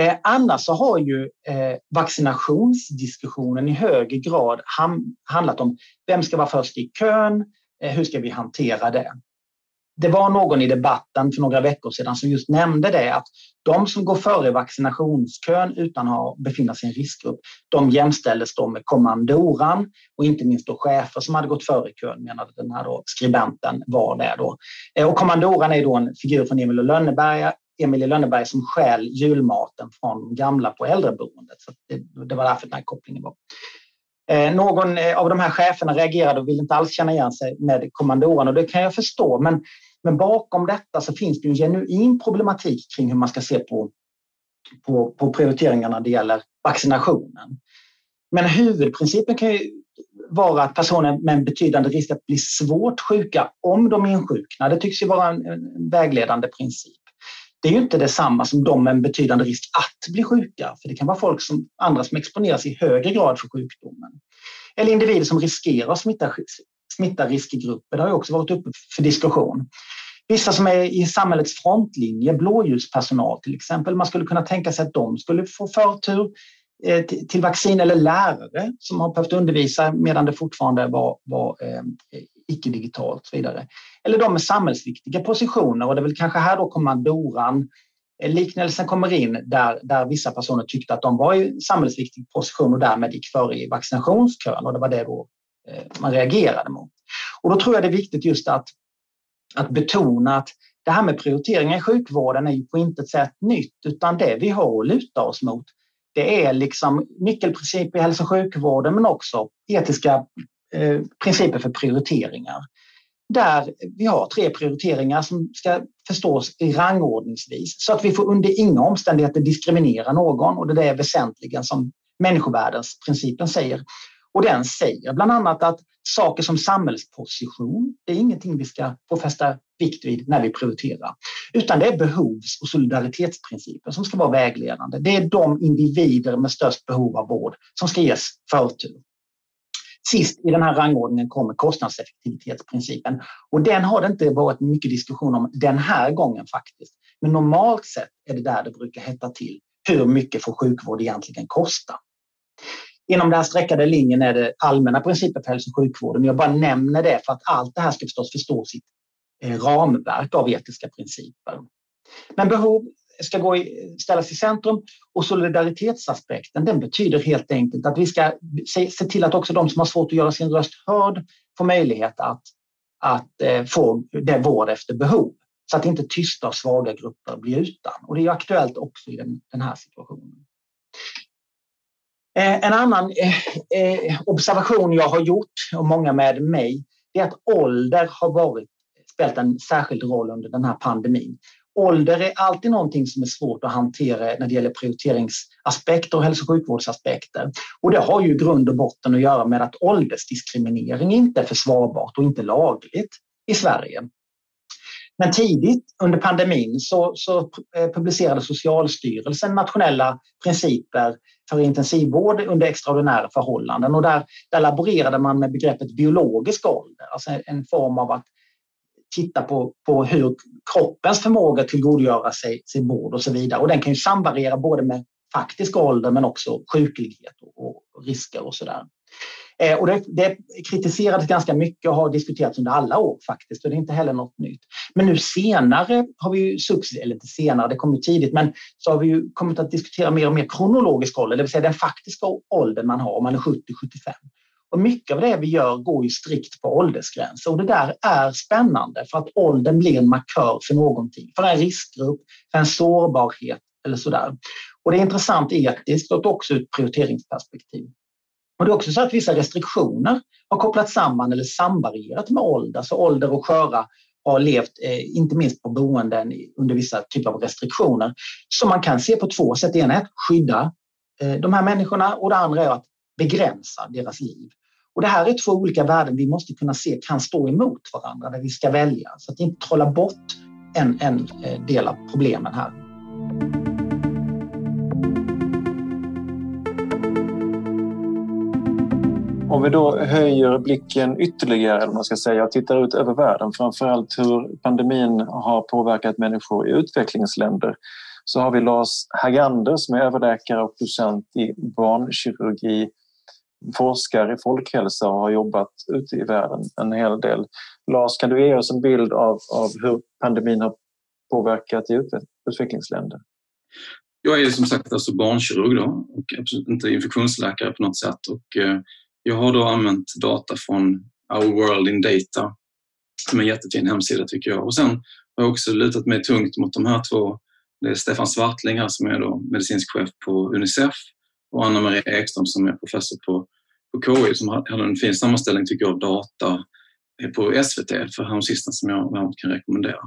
Eh, 0.00 0.14
annars 0.22 0.60
så 0.60 0.72
har 0.72 0.98
ju 0.98 1.22
eh, 1.22 1.78
vaccinationsdiskussionen 1.94 3.68
i 3.68 3.72
högre 3.72 4.18
grad 4.18 4.60
ham 4.78 5.16
handlat 5.24 5.60
om 5.60 5.76
vem 6.06 6.22
ska 6.22 6.36
vara 6.36 6.46
först 6.46 6.78
i 6.78 6.90
kön? 6.98 7.44
Eh, 7.84 7.90
hur 7.90 8.04
ska 8.04 8.20
vi 8.20 8.30
hantera 8.30 8.90
det? 8.90 9.12
Det 9.96 10.08
var 10.08 10.30
någon 10.30 10.62
i 10.62 10.66
debatten 10.66 11.32
för 11.32 11.40
några 11.40 11.60
veckor 11.60 11.90
sedan 11.90 12.16
som 12.16 12.30
just 12.30 12.48
nämnde 12.48 12.90
det 12.90 13.14
att 13.14 13.26
de 13.64 13.86
som 13.86 14.04
går 14.04 14.14
före 14.14 14.50
vaccinationskön 14.50 15.76
utan 15.76 16.08
att 16.08 16.38
befinna 16.38 16.74
sig 16.74 16.88
i 16.88 16.92
en 16.92 16.94
riskgrupp, 16.94 17.40
de 17.68 17.90
jämställdes 17.90 18.54
då 18.54 18.68
med 18.68 18.82
kommandoran 18.84 19.90
och 20.16 20.24
inte 20.24 20.44
minst 20.44 20.66
då 20.66 20.76
chefer 20.78 21.20
som 21.20 21.34
hade 21.34 21.48
gått 21.48 21.66
före 21.66 21.92
kön 21.92 22.22
menade 22.24 22.52
den 22.56 22.70
här 22.70 22.84
då 22.84 23.02
skribenten 23.06 23.82
var 23.86 24.18
det 24.18 24.34
då. 24.38 24.56
Eh, 24.98 25.06
och 25.06 25.16
kommandoran 25.16 25.72
är 25.72 25.82
då 25.82 25.96
en 25.96 26.14
figur 26.22 26.44
från 26.44 26.58
Emil 26.58 26.76
Lönneberga 26.76 27.52
Emilie 27.82 28.06
Lönneberg 28.06 28.46
som 28.46 28.62
stjäl 28.62 29.08
julmaten 29.08 29.90
från 30.00 30.34
gamla 30.34 30.70
på 30.70 30.86
äldreboendet. 30.86 31.60
Så 31.60 31.72
det, 31.88 32.24
det 32.28 32.34
var 32.34 32.44
därför 32.44 32.66
den 32.66 32.74
här 32.74 32.82
kopplingen 32.84 33.22
var. 33.22 33.34
Eh, 34.32 34.54
någon 34.54 34.98
eh, 34.98 35.18
av 35.18 35.28
de 35.28 35.40
här 35.40 35.50
cheferna 35.50 35.94
reagerade 35.94 36.40
och 36.40 36.48
ville 36.48 36.62
inte 36.62 36.74
alls 36.74 36.90
känna 36.92 37.12
igen 37.12 37.32
sig 37.32 37.56
med 37.58 37.88
kommandoran 37.92 38.48
och 38.48 38.54
det 38.54 38.64
kan 38.64 38.82
jag 38.82 38.94
förstå. 38.94 39.40
Men, 39.40 39.64
men 40.02 40.16
bakom 40.16 40.66
detta 40.66 41.00
så 41.00 41.12
finns 41.12 41.40
det 41.40 41.48
en 41.48 41.54
genuin 41.54 42.20
problematik 42.24 42.86
kring 42.96 43.08
hur 43.08 43.16
man 43.16 43.28
ska 43.28 43.40
se 43.40 43.58
på, 43.58 43.90
på, 44.86 45.10
på 45.10 45.32
prioriteringarna 45.32 45.96
när 45.96 46.04
det 46.04 46.10
gäller 46.10 46.42
vaccinationen. 46.64 47.58
Men 48.30 48.44
huvudprincipen 48.44 49.34
kan 49.34 49.52
ju 49.52 49.58
vara 50.30 50.62
att 50.62 50.74
personer 50.74 51.18
med 51.18 51.34
en 51.34 51.44
betydande 51.44 51.88
risk 51.88 52.10
att 52.10 52.26
bli 52.26 52.38
svårt 52.38 53.00
sjuka 53.00 53.50
om 53.60 53.88
de 53.88 54.06
insjuknar. 54.06 54.70
Det 54.70 54.76
tycks 54.76 55.02
ju 55.02 55.06
vara 55.06 55.28
en, 55.28 55.46
en 55.46 55.90
vägledande 55.90 56.48
princip. 56.48 57.01
Det 57.62 57.68
är 57.68 57.72
ju 57.72 57.78
inte 57.78 57.98
detsamma 57.98 58.44
som 58.44 58.64
de 58.64 58.84
med 58.84 58.90
en 58.90 59.02
betydande 59.02 59.44
risk 59.44 59.70
att 59.78 60.12
bli 60.12 60.22
sjuka, 60.22 60.76
för 60.82 60.88
det 60.88 60.94
kan 60.94 61.06
vara 61.06 61.18
folk 61.18 61.42
som 61.42 61.68
andra 61.82 62.04
som 62.04 62.18
exponeras 62.18 62.66
i 62.66 62.76
högre 62.80 63.10
grad 63.10 63.38
för 63.40 63.48
sjukdomen. 63.48 64.12
Eller 64.76 64.92
individer 64.92 65.24
som 65.24 65.40
riskerar 65.40 65.92
att 65.92 65.98
smitta, 65.98 66.32
smitta 66.96 67.28
riskgrupper. 67.28 67.96
Det 67.96 68.02
har 68.02 68.08
ju 68.08 68.14
också 68.14 68.32
varit 68.32 68.50
uppe 68.50 68.70
för 68.96 69.02
diskussion. 69.02 69.68
Vissa 70.28 70.52
som 70.52 70.66
är 70.66 71.02
i 71.02 71.06
samhällets 71.06 71.62
frontlinje, 71.62 72.34
blåljuspersonal 72.34 73.40
till 73.40 73.54
exempel, 73.54 73.94
man 73.94 74.06
skulle 74.06 74.24
kunna 74.24 74.42
tänka 74.42 74.72
sig 74.72 74.86
att 74.86 74.94
de 74.94 75.18
skulle 75.18 75.46
få 75.46 75.68
förtur 75.68 76.30
eh, 76.84 77.04
till 77.04 77.40
vaccin 77.40 77.80
eller 77.80 77.94
lärare 77.94 78.72
som 78.78 79.00
har 79.00 79.14
behövt 79.14 79.32
undervisa 79.32 79.92
medan 79.92 80.24
det 80.24 80.32
fortfarande 80.32 80.86
var, 80.86 81.18
var 81.24 81.56
eh, 81.62 81.82
icke-digitalt 82.48 83.20
och 83.20 83.26
så 83.26 83.36
vidare. 83.36 83.66
Eller 84.04 84.18
de 84.18 84.32
med 84.32 84.42
samhällsviktiga 84.42 85.20
positioner 85.20 85.88
och 85.88 85.94
det 85.94 86.00
är 86.00 86.02
väl 86.02 86.16
kanske 86.16 86.38
här 86.38 86.56
då 86.56 86.68
kommandoran 86.68 87.68
eh, 88.22 88.34
liknelsen 88.34 88.86
kommer 88.86 89.12
in 89.12 89.42
där, 89.46 89.80
där 89.82 90.06
vissa 90.06 90.30
personer 90.30 90.64
tyckte 90.64 90.94
att 90.94 91.02
de 91.02 91.16
var 91.16 91.34
i 91.34 91.60
samhällsviktig 91.60 92.30
position 92.30 92.72
och 92.72 92.78
därmed 92.78 93.12
gick 93.12 93.26
före 93.26 93.58
i 93.58 93.68
vaccinationskön 93.68 94.66
och 94.66 94.72
det 94.72 94.78
var 94.78 94.88
det 94.88 95.04
då 95.04 95.28
eh, 95.68 95.82
man 96.00 96.12
reagerade 96.12 96.70
mot. 96.70 96.90
Och 97.42 97.50
då 97.50 97.56
tror 97.56 97.74
jag 97.74 97.84
det 97.84 97.88
är 97.88 97.92
viktigt 97.92 98.24
just 98.24 98.48
att, 98.48 98.68
att 99.54 99.70
betona 99.70 100.36
att 100.36 100.48
det 100.84 100.90
här 100.90 101.02
med 101.02 101.18
prioriteringar 101.18 101.78
i 101.78 101.80
sjukvården 101.80 102.46
är 102.46 102.52
ju 102.52 102.66
på 102.66 102.78
intet 102.78 103.08
sätt 103.08 103.32
nytt 103.40 103.74
utan 103.86 104.18
det 104.18 104.38
vi 104.40 104.48
har 104.48 104.80
att 104.80 104.88
luta 104.88 105.22
oss 105.22 105.42
mot 105.42 105.64
det 106.14 106.44
är 106.44 106.52
liksom 106.52 107.06
nyckelprinciper 107.20 107.98
i 107.98 108.02
hälso 108.02 108.22
och 108.22 108.28
sjukvården 108.28 108.94
men 108.94 109.06
också 109.06 109.48
etiska 109.68 110.26
Eh, 110.74 111.00
principer 111.24 111.58
för 111.58 111.70
prioriteringar. 111.70 112.60
Där 113.34 113.74
vi 113.98 114.06
har 114.06 114.26
tre 114.26 114.50
prioriteringar 114.50 115.22
som 115.22 115.50
ska 115.54 115.80
förstås 116.08 116.56
i 116.58 116.72
rangordningsvis 116.72 117.74
så 117.78 117.92
att 117.92 118.04
vi 118.04 118.12
får 118.12 118.30
under 118.30 118.60
inga 118.60 118.80
omständigheter 118.80 119.40
diskriminera 119.40 120.12
någon 120.12 120.58
och 120.58 120.74
det 120.74 120.84
är 120.84 120.96
väsentligen 120.96 121.64
som 121.64 121.92
människovärdesprincipen 122.18 123.48
säger. 123.48 123.84
Och 124.34 124.42
den 124.42 124.64
säger 124.64 125.12
bland 125.12 125.32
annat 125.32 125.62
att 125.62 125.80
saker 126.02 126.42
som 126.42 126.58
samhällsposition, 126.58 127.94
det 128.04 128.12
är 128.12 128.16
ingenting 128.16 128.58
vi 128.58 128.64
ska 128.64 128.96
få 129.08 129.16
fästa 129.16 129.58
vikt 129.78 130.04
vid 130.04 130.28
när 130.28 130.42
vi 130.42 130.50
prioriterar. 130.50 131.14
Utan 131.52 131.78
det 131.78 131.86
är 131.86 131.98
behovs 131.98 132.58
och 132.62 132.68
solidaritetsprincipen 132.68 133.92
som 133.92 134.04
ska 134.04 134.16
vara 134.16 134.30
vägledande. 134.30 134.98
Det 134.98 135.16
är 135.16 135.28
de 135.28 135.62
individer 135.62 136.36
med 136.36 136.50
störst 136.50 136.86
behov 136.86 137.16
av 137.16 137.28
vård 137.28 137.56
som 137.74 137.88
ska 137.88 138.00
ges 138.00 138.28
förtur. 138.50 139.00
Sist 140.10 140.40
i 140.44 140.50
den 140.50 140.62
här 140.62 140.74
rangordningen 140.74 141.28
kommer 141.28 141.54
kostnadseffektivitetsprincipen 141.54 143.20
och 143.50 143.60
den 143.60 143.84
har 143.84 144.00
det 144.00 144.06
inte 144.06 144.30
varit 144.30 144.60
mycket 144.60 144.90
diskussion 144.90 145.34
om 145.34 145.50
den 145.52 145.78
här 145.78 146.10
gången 146.10 146.46
faktiskt. 146.46 146.94
Men 147.20 147.32
normalt 147.32 147.84
sett 147.84 148.08
är 148.30 148.34
det 148.34 148.42
där 148.42 148.62
det 148.64 148.70
brukar 148.70 149.00
hetta 149.00 149.28
till. 149.28 149.60
Hur 149.88 150.06
mycket 150.06 150.44
får 150.44 150.52
sjukvård 150.52 151.00
egentligen 151.00 151.46
kosta? 151.48 151.94
Inom 153.12 153.30
den 153.30 153.36
här 153.36 153.44
streckade 153.44 153.86
linjen 153.86 154.22
är 154.22 154.34
det 154.34 154.54
allmänna 154.58 155.00
principer 155.00 155.42
för 155.44 155.52
hälso 155.52 155.70
och 155.70 155.84
sjukvården. 155.84 156.24
Jag 156.24 156.36
bara 156.36 156.52
nämner 156.52 157.02
det 157.02 157.20
för 157.26 157.32
att 157.32 157.42
allt 157.50 157.74
det 157.74 157.80
här 157.80 157.90
ska 157.90 158.04
förstås 158.04 158.32
förstås 158.32 158.70
sitt 158.70 158.84
eh, 159.42 159.58
ramverk 159.60 160.34
av 160.34 160.50
etiska 160.50 160.88
principer. 160.88 161.58
Men 162.36 162.48
behov 162.48 162.86
ska 163.22 163.38
gå 163.38 163.56
i, 163.56 163.96
ställas 163.98 164.32
i 164.32 164.34
centrum 164.34 164.82
och 165.14 165.24
solidaritetsaspekten 165.24 166.64
den 166.64 166.80
betyder 166.80 167.18
helt 167.18 167.52
enkelt 167.52 167.86
att 167.86 167.98
vi 167.98 168.06
ska 168.06 168.32
se, 168.74 168.90
se, 168.90 169.04
till 169.04 169.24
att 169.24 169.34
också 169.34 169.52
de 169.52 169.68
som 169.68 169.80
har 169.80 169.86
svårt 169.86 170.12
att 170.12 170.16
göra 170.16 170.32
sin 170.32 170.50
röst 170.50 170.72
hörd 170.86 171.26
får 171.58 171.64
möjlighet 171.64 172.20
att, 172.20 172.42
att 173.00 173.42
eh, 173.42 173.64
få 173.64 174.04
det 174.12 174.38
vård 174.38 174.68
efter 174.68 174.94
behov 174.94 175.32
så 175.70 175.76
att 175.76 175.86
inte 175.86 176.02
tysta 176.08 176.48
och 176.48 176.54
svaga 176.54 176.92
grupper 176.92 177.36
blir 177.36 177.58
utan. 177.58 177.92
Och 178.06 178.14
det 178.14 178.26
är 178.26 178.30
aktuellt 178.30 178.76
också 178.76 179.10
i 179.10 179.16
den, 179.16 179.40
den 179.52 179.62
här 179.62 179.74
situationen. 179.74 180.46
Eh, 182.34 182.66
en 182.66 182.72
annan 182.72 183.10
eh, 183.10 183.82
eh, 183.82 184.20
observation 184.26 184.92
jag 184.92 185.08
har 185.08 185.20
gjort, 185.20 185.52
och 185.76 185.86
många 185.86 186.12
med 186.12 186.42
mig, 186.42 186.84
är 187.12 187.22
att 187.22 187.34
ålder 187.44 188.08
har 188.10 188.32
varit, 188.32 188.68
spelat 189.12 189.38
en 189.38 189.58
särskild 189.58 190.02
roll 190.02 190.30
under 190.30 190.48
den 190.48 190.64
här 190.64 190.74
pandemin. 190.74 191.38
Ålder 191.74 192.20
är 192.20 192.32
alltid 192.36 192.70
någonting 192.70 193.06
som 193.06 193.22
är 193.22 193.26
svårt 193.26 193.64
att 193.64 193.72
hantera 193.72 194.24
när 194.38 194.46
det 194.46 194.54
gäller 194.54 194.70
prioriteringsaspekter 194.70 196.18
och 196.18 196.24
hälso 196.24 196.42
och 196.42 196.48
sjukvårdsaspekter. 196.48 197.50
Och 197.80 197.90
det 197.90 197.98
har 197.98 198.20
ju 198.20 198.36
grund 198.36 198.68
och 198.68 198.76
botten 198.76 199.14
att 199.14 199.20
göra 199.20 199.46
med 199.46 199.62
att 199.62 199.74
åldersdiskriminering 199.80 201.12
inte 201.12 201.40
är 201.40 201.44
försvarbart 201.44 202.18
och 202.18 202.24
inte 202.24 202.42
lagligt 202.42 203.10
i 203.50 203.54
Sverige. 203.54 204.02
Men 205.18 205.32
tidigt 205.32 205.84
under 206.02 206.18
pandemin 206.18 206.80
så, 206.80 207.12
så 207.14 207.50
eh, 207.76 207.88
publicerade 207.94 208.40
Socialstyrelsen 208.40 209.54
nationella 209.54 210.18
principer 210.44 211.16
för 211.50 211.60
intensivvård 211.60 212.40
under 212.40 212.66
extraordinära 212.66 213.28
förhållanden. 213.34 213.94
Och 213.94 214.02
där, 214.02 214.24
där 214.50 214.60
laborerade 214.60 215.18
man 215.18 215.38
med 215.38 215.52
begreppet 215.52 215.96
biologisk 215.96 216.66
ålder, 216.66 217.06
alltså 217.12 217.30
en 217.46 217.64
form 217.64 217.98
av 217.98 218.10
att 218.10 218.24
titta 219.14 219.42
på, 219.42 219.72
på 219.86 220.04
hur 220.04 220.36
kroppens 220.74 221.20
förmåga 221.20 221.62
att 221.62 221.68
tillgodogöra 221.68 222.32
sig, 222.32 222.62
sig 222.72 222.84
vård 222.84 223.14
och 223.14 223.22
så 223.22 223.32
vidare. 223.32 223.60
Och 223.60 223.68
den 223.68 223.80
kan 223.80 223.92
ju 223.92 223.96
samvariera 223.96 224.56
både 224.56 224.82
med 224.82 225.04
faktisk 225.34 225.76
ålder 225.76 226.10
men 226.10 226.24
också 226.24 226.60
sjuklighet 226.72 227.34
och, 227.42 227.82
och 227.94 228.04
risker 228.06 228.46
och 228.46 228.54
så 228.54 228.64
där. 228.64 228.82
Eh, 229.58 229.78
och 229.78 229.86
det, 229.86 230.02
det 230.06 230.36
kritiserades 230.70 231.26
ganska 231.26 231.54
mycket 231.54 231.90
och 231.90 231.96
har 231.96 232.10
diskuterats 232.10 232.58
under 232.58 232.72
alla 232.72 232.98
år 232.98 233.18
faktiskt, 233.26 233.64
och 233.64 233.70
det 233.70 233.76
är 233.76 233.78
inte 233.78 233.92
heller 233.92 234.12
något 234.12 234.38
nytt. 234.38 234.60
Men 234.94 235.06
nu 235.06 235.16
senare 235.16 236.06
har 236.16 236.30
vi 236.30 236.40
ju 236.40 236.58
successivt, 236.58 237.02
eller 237.02 237.14
inte 237.14 237.26
senare, 237.26 237.68
det 237.68 237.76
kom 237.76 237.94
ju 237.94 238.00
tidigt, 238.00 238.32
men 238.32 238.52
så 238.78 238.90
har 238.90 238.98
vi 238.98 239.06
ju 239.06 239.30
kommit 239.32 239.58
att 239.58 239.70
diskutera 239.70 240.10
mer 240.10 240.26
och 240.26 240.34
mer 240.34 240.46
kronologisk 240.48 241.18
ålder, 241.18 241.36
det 241.36 241.42
vill 241.42 241.50
säga 241.50 241.62
den 241.62 241.74
faktiska 241.74 242.26
åldern 242.50 242.86
man 242.86 243.00
har 243.00 243.12
om 243.12 243.24
man 243.24 243.34
är 243.34 243.38
70-75. 243.38 243.52
Och 244.72 244.78
mycket 244.78 245.14
av 245.14 245.20
det 245.20 245.36
vi 245.36 245.46
gör 245.46 245.76
går 245.76 246.04
ju 246.04 246.10
strikt 246.10 246.60
på 246.60 246.76
åldersgränser 246.76 247.50
och 247.50 247.58
det 247.58 247.66
där 247.66 247.94
är 248.02 248.32
spännande 248.32 249.04
för 249.10 249.18
att 249.18 249.28
åldern 249.34 249.78
blir 249.78 249.98
en 249.98 250.08
markör 250.08 250.58
för 250.66 250.74
någonting, 250.74 251.32
för 251.36 251.42
en 251.42 251.56
riskgrupp, 251.56 252.20
för 252.52 252.58
en 252.58 252.66
sårbarhet 252.66 253.58
eller 253.86 253.96
sådär. 253.96 254.36
Och 254.82 254.92
det 254.92 254.98
är 254.98 255.02
intressant 255.02 255.52
etiskt 255.52 256.12
och 256.12 256.26
också 256.26 256.54
ur 256.54 256.62
ett 256.62 256.70
prioriteringsperspektiv. 256.76 257.86
Och 258.58 258.64
det 258.64 258.70
är 258.70 258.74
också 258.74 258.92
så 258.92 259.00
att 259.00 259.14
vissa 259.14 259.34
restriktioner 259.34 260.20
har 260.48 260.58
kopplats 260.58 260.92
samman 260.92 261.32
eller 261.32 261.44
samvarierat 261.44 262.30
med 262.30 262.42
ålder. 262.42 262.82
Så 262.82 262.96
ålder 262.96 263.32
och 263.32 263.46
sköra 263.46 263.86
har 264.24 264.40
levt, 264.40 264.72
eh, 264.84 265.16
inte 265.16 265.36
minst 265.36 265.62
på 265.62 265.68
boenden 265.68 266.32
under 266.56 266.74
vissa 266.74 267.02
typer 267.02 267.30
av 267.30 267.40
restriktioner. 267.40 268.14
Som 268.48 268.68
man 268.68 268.80
kan 268.80 269.00
se 269.00 269.16
på 269.16 269.26
två 269.26 269.54
sätt. 269.54 269.72
Det 269.72 269.78
ena 269.78 269.94
är 269.94 270.02
att 270.02 270.12
skydda 270.28 270.72
eh, 271.20 271.34
de 271.34 271.52
här 271.52 271.62
människorna 271.62 272.14
och 272.14 272.30
det 272.30 272.36
andra 272.36 272.64
är 272.64 272.68
att 272.70 272.84
begränsa 273.18 273.88
deras 273.88 274.20
liv. 274.20 274.50
Och 274.94 275.02
det 275.02 275.08
här 275.08 275.26
är 275.26 275.34
två 275.44 275.52
olika 275.52 275.84
värden 275.84 276.16
vi 276.16 276.26
måste 276.26 276.54
kunna 276.54 276.74
se 276.74 276.98
kan 277.08 277.20
stå 277.20 277.48
emot 277.48 277.80
varandra 277.92 278.30
när 278.30 278.42
vi 278.42 278.48
ska 278.48 278.70
välja. 278.70 279.10
Så 279.18 279.32
att 279.32 279.40
inte 279.40 279.66
trolla 279.66 279.90
bort 279.90 280.36
en, 280.74 280.98
en 281.00 281.28
eh, 281.44 281.66
del 281.66 281.88
av 281.88 281.96
problemen 282.10 282.54
här. 282.54 282.72
Om 289.50 289.62
vi 289.62 289.70
då 289.70 289.98
höjer 289.98 290.58
blicken 290.58 291.20
ytterligare, 291.20 291.82
eller 291.82 291.92
man 291.92 292.04
ska 292.04 292.16
säga, 292.16 292.44
och 292.44 292.50
tittar 292.50 292.84
ut 292.84 292.94
över 292.94 293.14
världen, 293.14 293.52
framförallt 293.52 294.18
hur 294.18 294.56
pandemin 294.56 295.20
har 295.20 295.62
påverkat 295.70 296.18
människor 296.18 296.68
i 296.68 296.72
utvecklingsländer, 296.72 297.74
så 298.24 298.40
har 298.40 298.50
vi 298.50 298.60
Lars 298.60 299.06
Hagander 299.22 299.76
som 299.76 299.94
är 299.94 300.00
överläkare 300.00 300.62
och 300.62 300.74
docent 300.80 301.36
i 301.36 301.52
barnkirurgi, 301.76 302.90
forskare 303.76 304.34
i 304.34 304.36
folkhälsa 304.42 305.08
och 305.08 305.20
har 305.20 305.30
jobbat 305.30 305.70
ute 305.94 306.16
i 306.16 306.24
världen 306.24 306.60
en 306.80 306.92
hel 306.92 307.20
del. 307.20 307.46
Lars, 307.92 308.16
kan 308.20 308.30
du 308.30 308.46
ge 308.46 308.54
oss 308.54 308.70
en 308.70 308.80
bild 308.80 309.12
av, 309.12 309.38
av 309.52 309.70
hur 309.82 310.00
pandemin 310.24 310.60
har 310.60 310.74
påverkat 311.30 311.90
i 311.90 312.00
utvecklingsländer? 312.50 313.18
Jag 314.22 314.42
är 314.42 314.50
som 314.50 314.66
sagt 314.66 314.92
alltså 314.92 315.14
barnkirurg 315.14 315.76
då, 315.76 316.06
och 316.08 316.24
absolut 316.38 316.68
inte 316.68 316.88
infektionsläkare 316.88 317.72
på 317.72 317.82
något 317.82 317.98
sätt. 317.98 318.20
Och, 318.30 318.62
eh, 318.62 318.80
jag 319.22 319.36
har 319.36 319.52
då 319.52 319.64
använt 319.64 320.04
data 320.22 320.54
från 320.66 321.04
Our 321.34 321.52
World 321.52 321.88
in 321.88 322.00
Data 322.00 322.56
som 323.30 323.38
är 323.38 323.42
en 323.42 323.48
jättefin 323.48 323.86
hemsida 323.86 324.24
tycker 324.24 324.50
jag. 324.50 324.64
Och 324.64 324.74
sen 324.74 324.86
har 325.36 325.44
jag 325.44 325.50
också 325.50 325.72
lutat 325.72 326.06
mig 326.06 326.22
tungt 326.22 326.56
mot 326.56 326.72
de 326.72 326.86
här 326.86 327.02
två. 327.10 327.38
Det 327.80 327.88
är 327.88 327.94
Stefan 327.94 328.26
Svartling 328.26 328.78
här 328.78 328.88
som 328.88 329.06
är 329.06 329.20
då 329.20 329.42
medicinsk 329.50 329.92
chef 329.92 330.08
på 330.24 330.54
Unicef 330.54 330.94
och 331.52 331.66
Anna-Maria 331.66 332.02
Ekström 332.02 332.46
som 332.46 332.66
är 332.66 332.72
professor 332.72 333.16
på 333.26 333.46
på 333.92 334.02
KI 334.02 334.34
som 334.34 334.48
hade 334.48 334.84
en 334.84 334.96
fin 334.96 335.14
sammanställning 335.14 335.66
tycker 335.66 335.84
jag 335.84 335.92
av 335.92 335.98
data 335.98 336.64
eh, 337.22 337.30
på 337.30 337.62
SVT 337.64 337.90
för 338.14 338.24
häromsistens 338.24 338.80
som 338.80 338.90
jag 338.90 339.10
varmt 339.10 339.36
kan 339.36 339.50
rekommendera. 339.50 340.00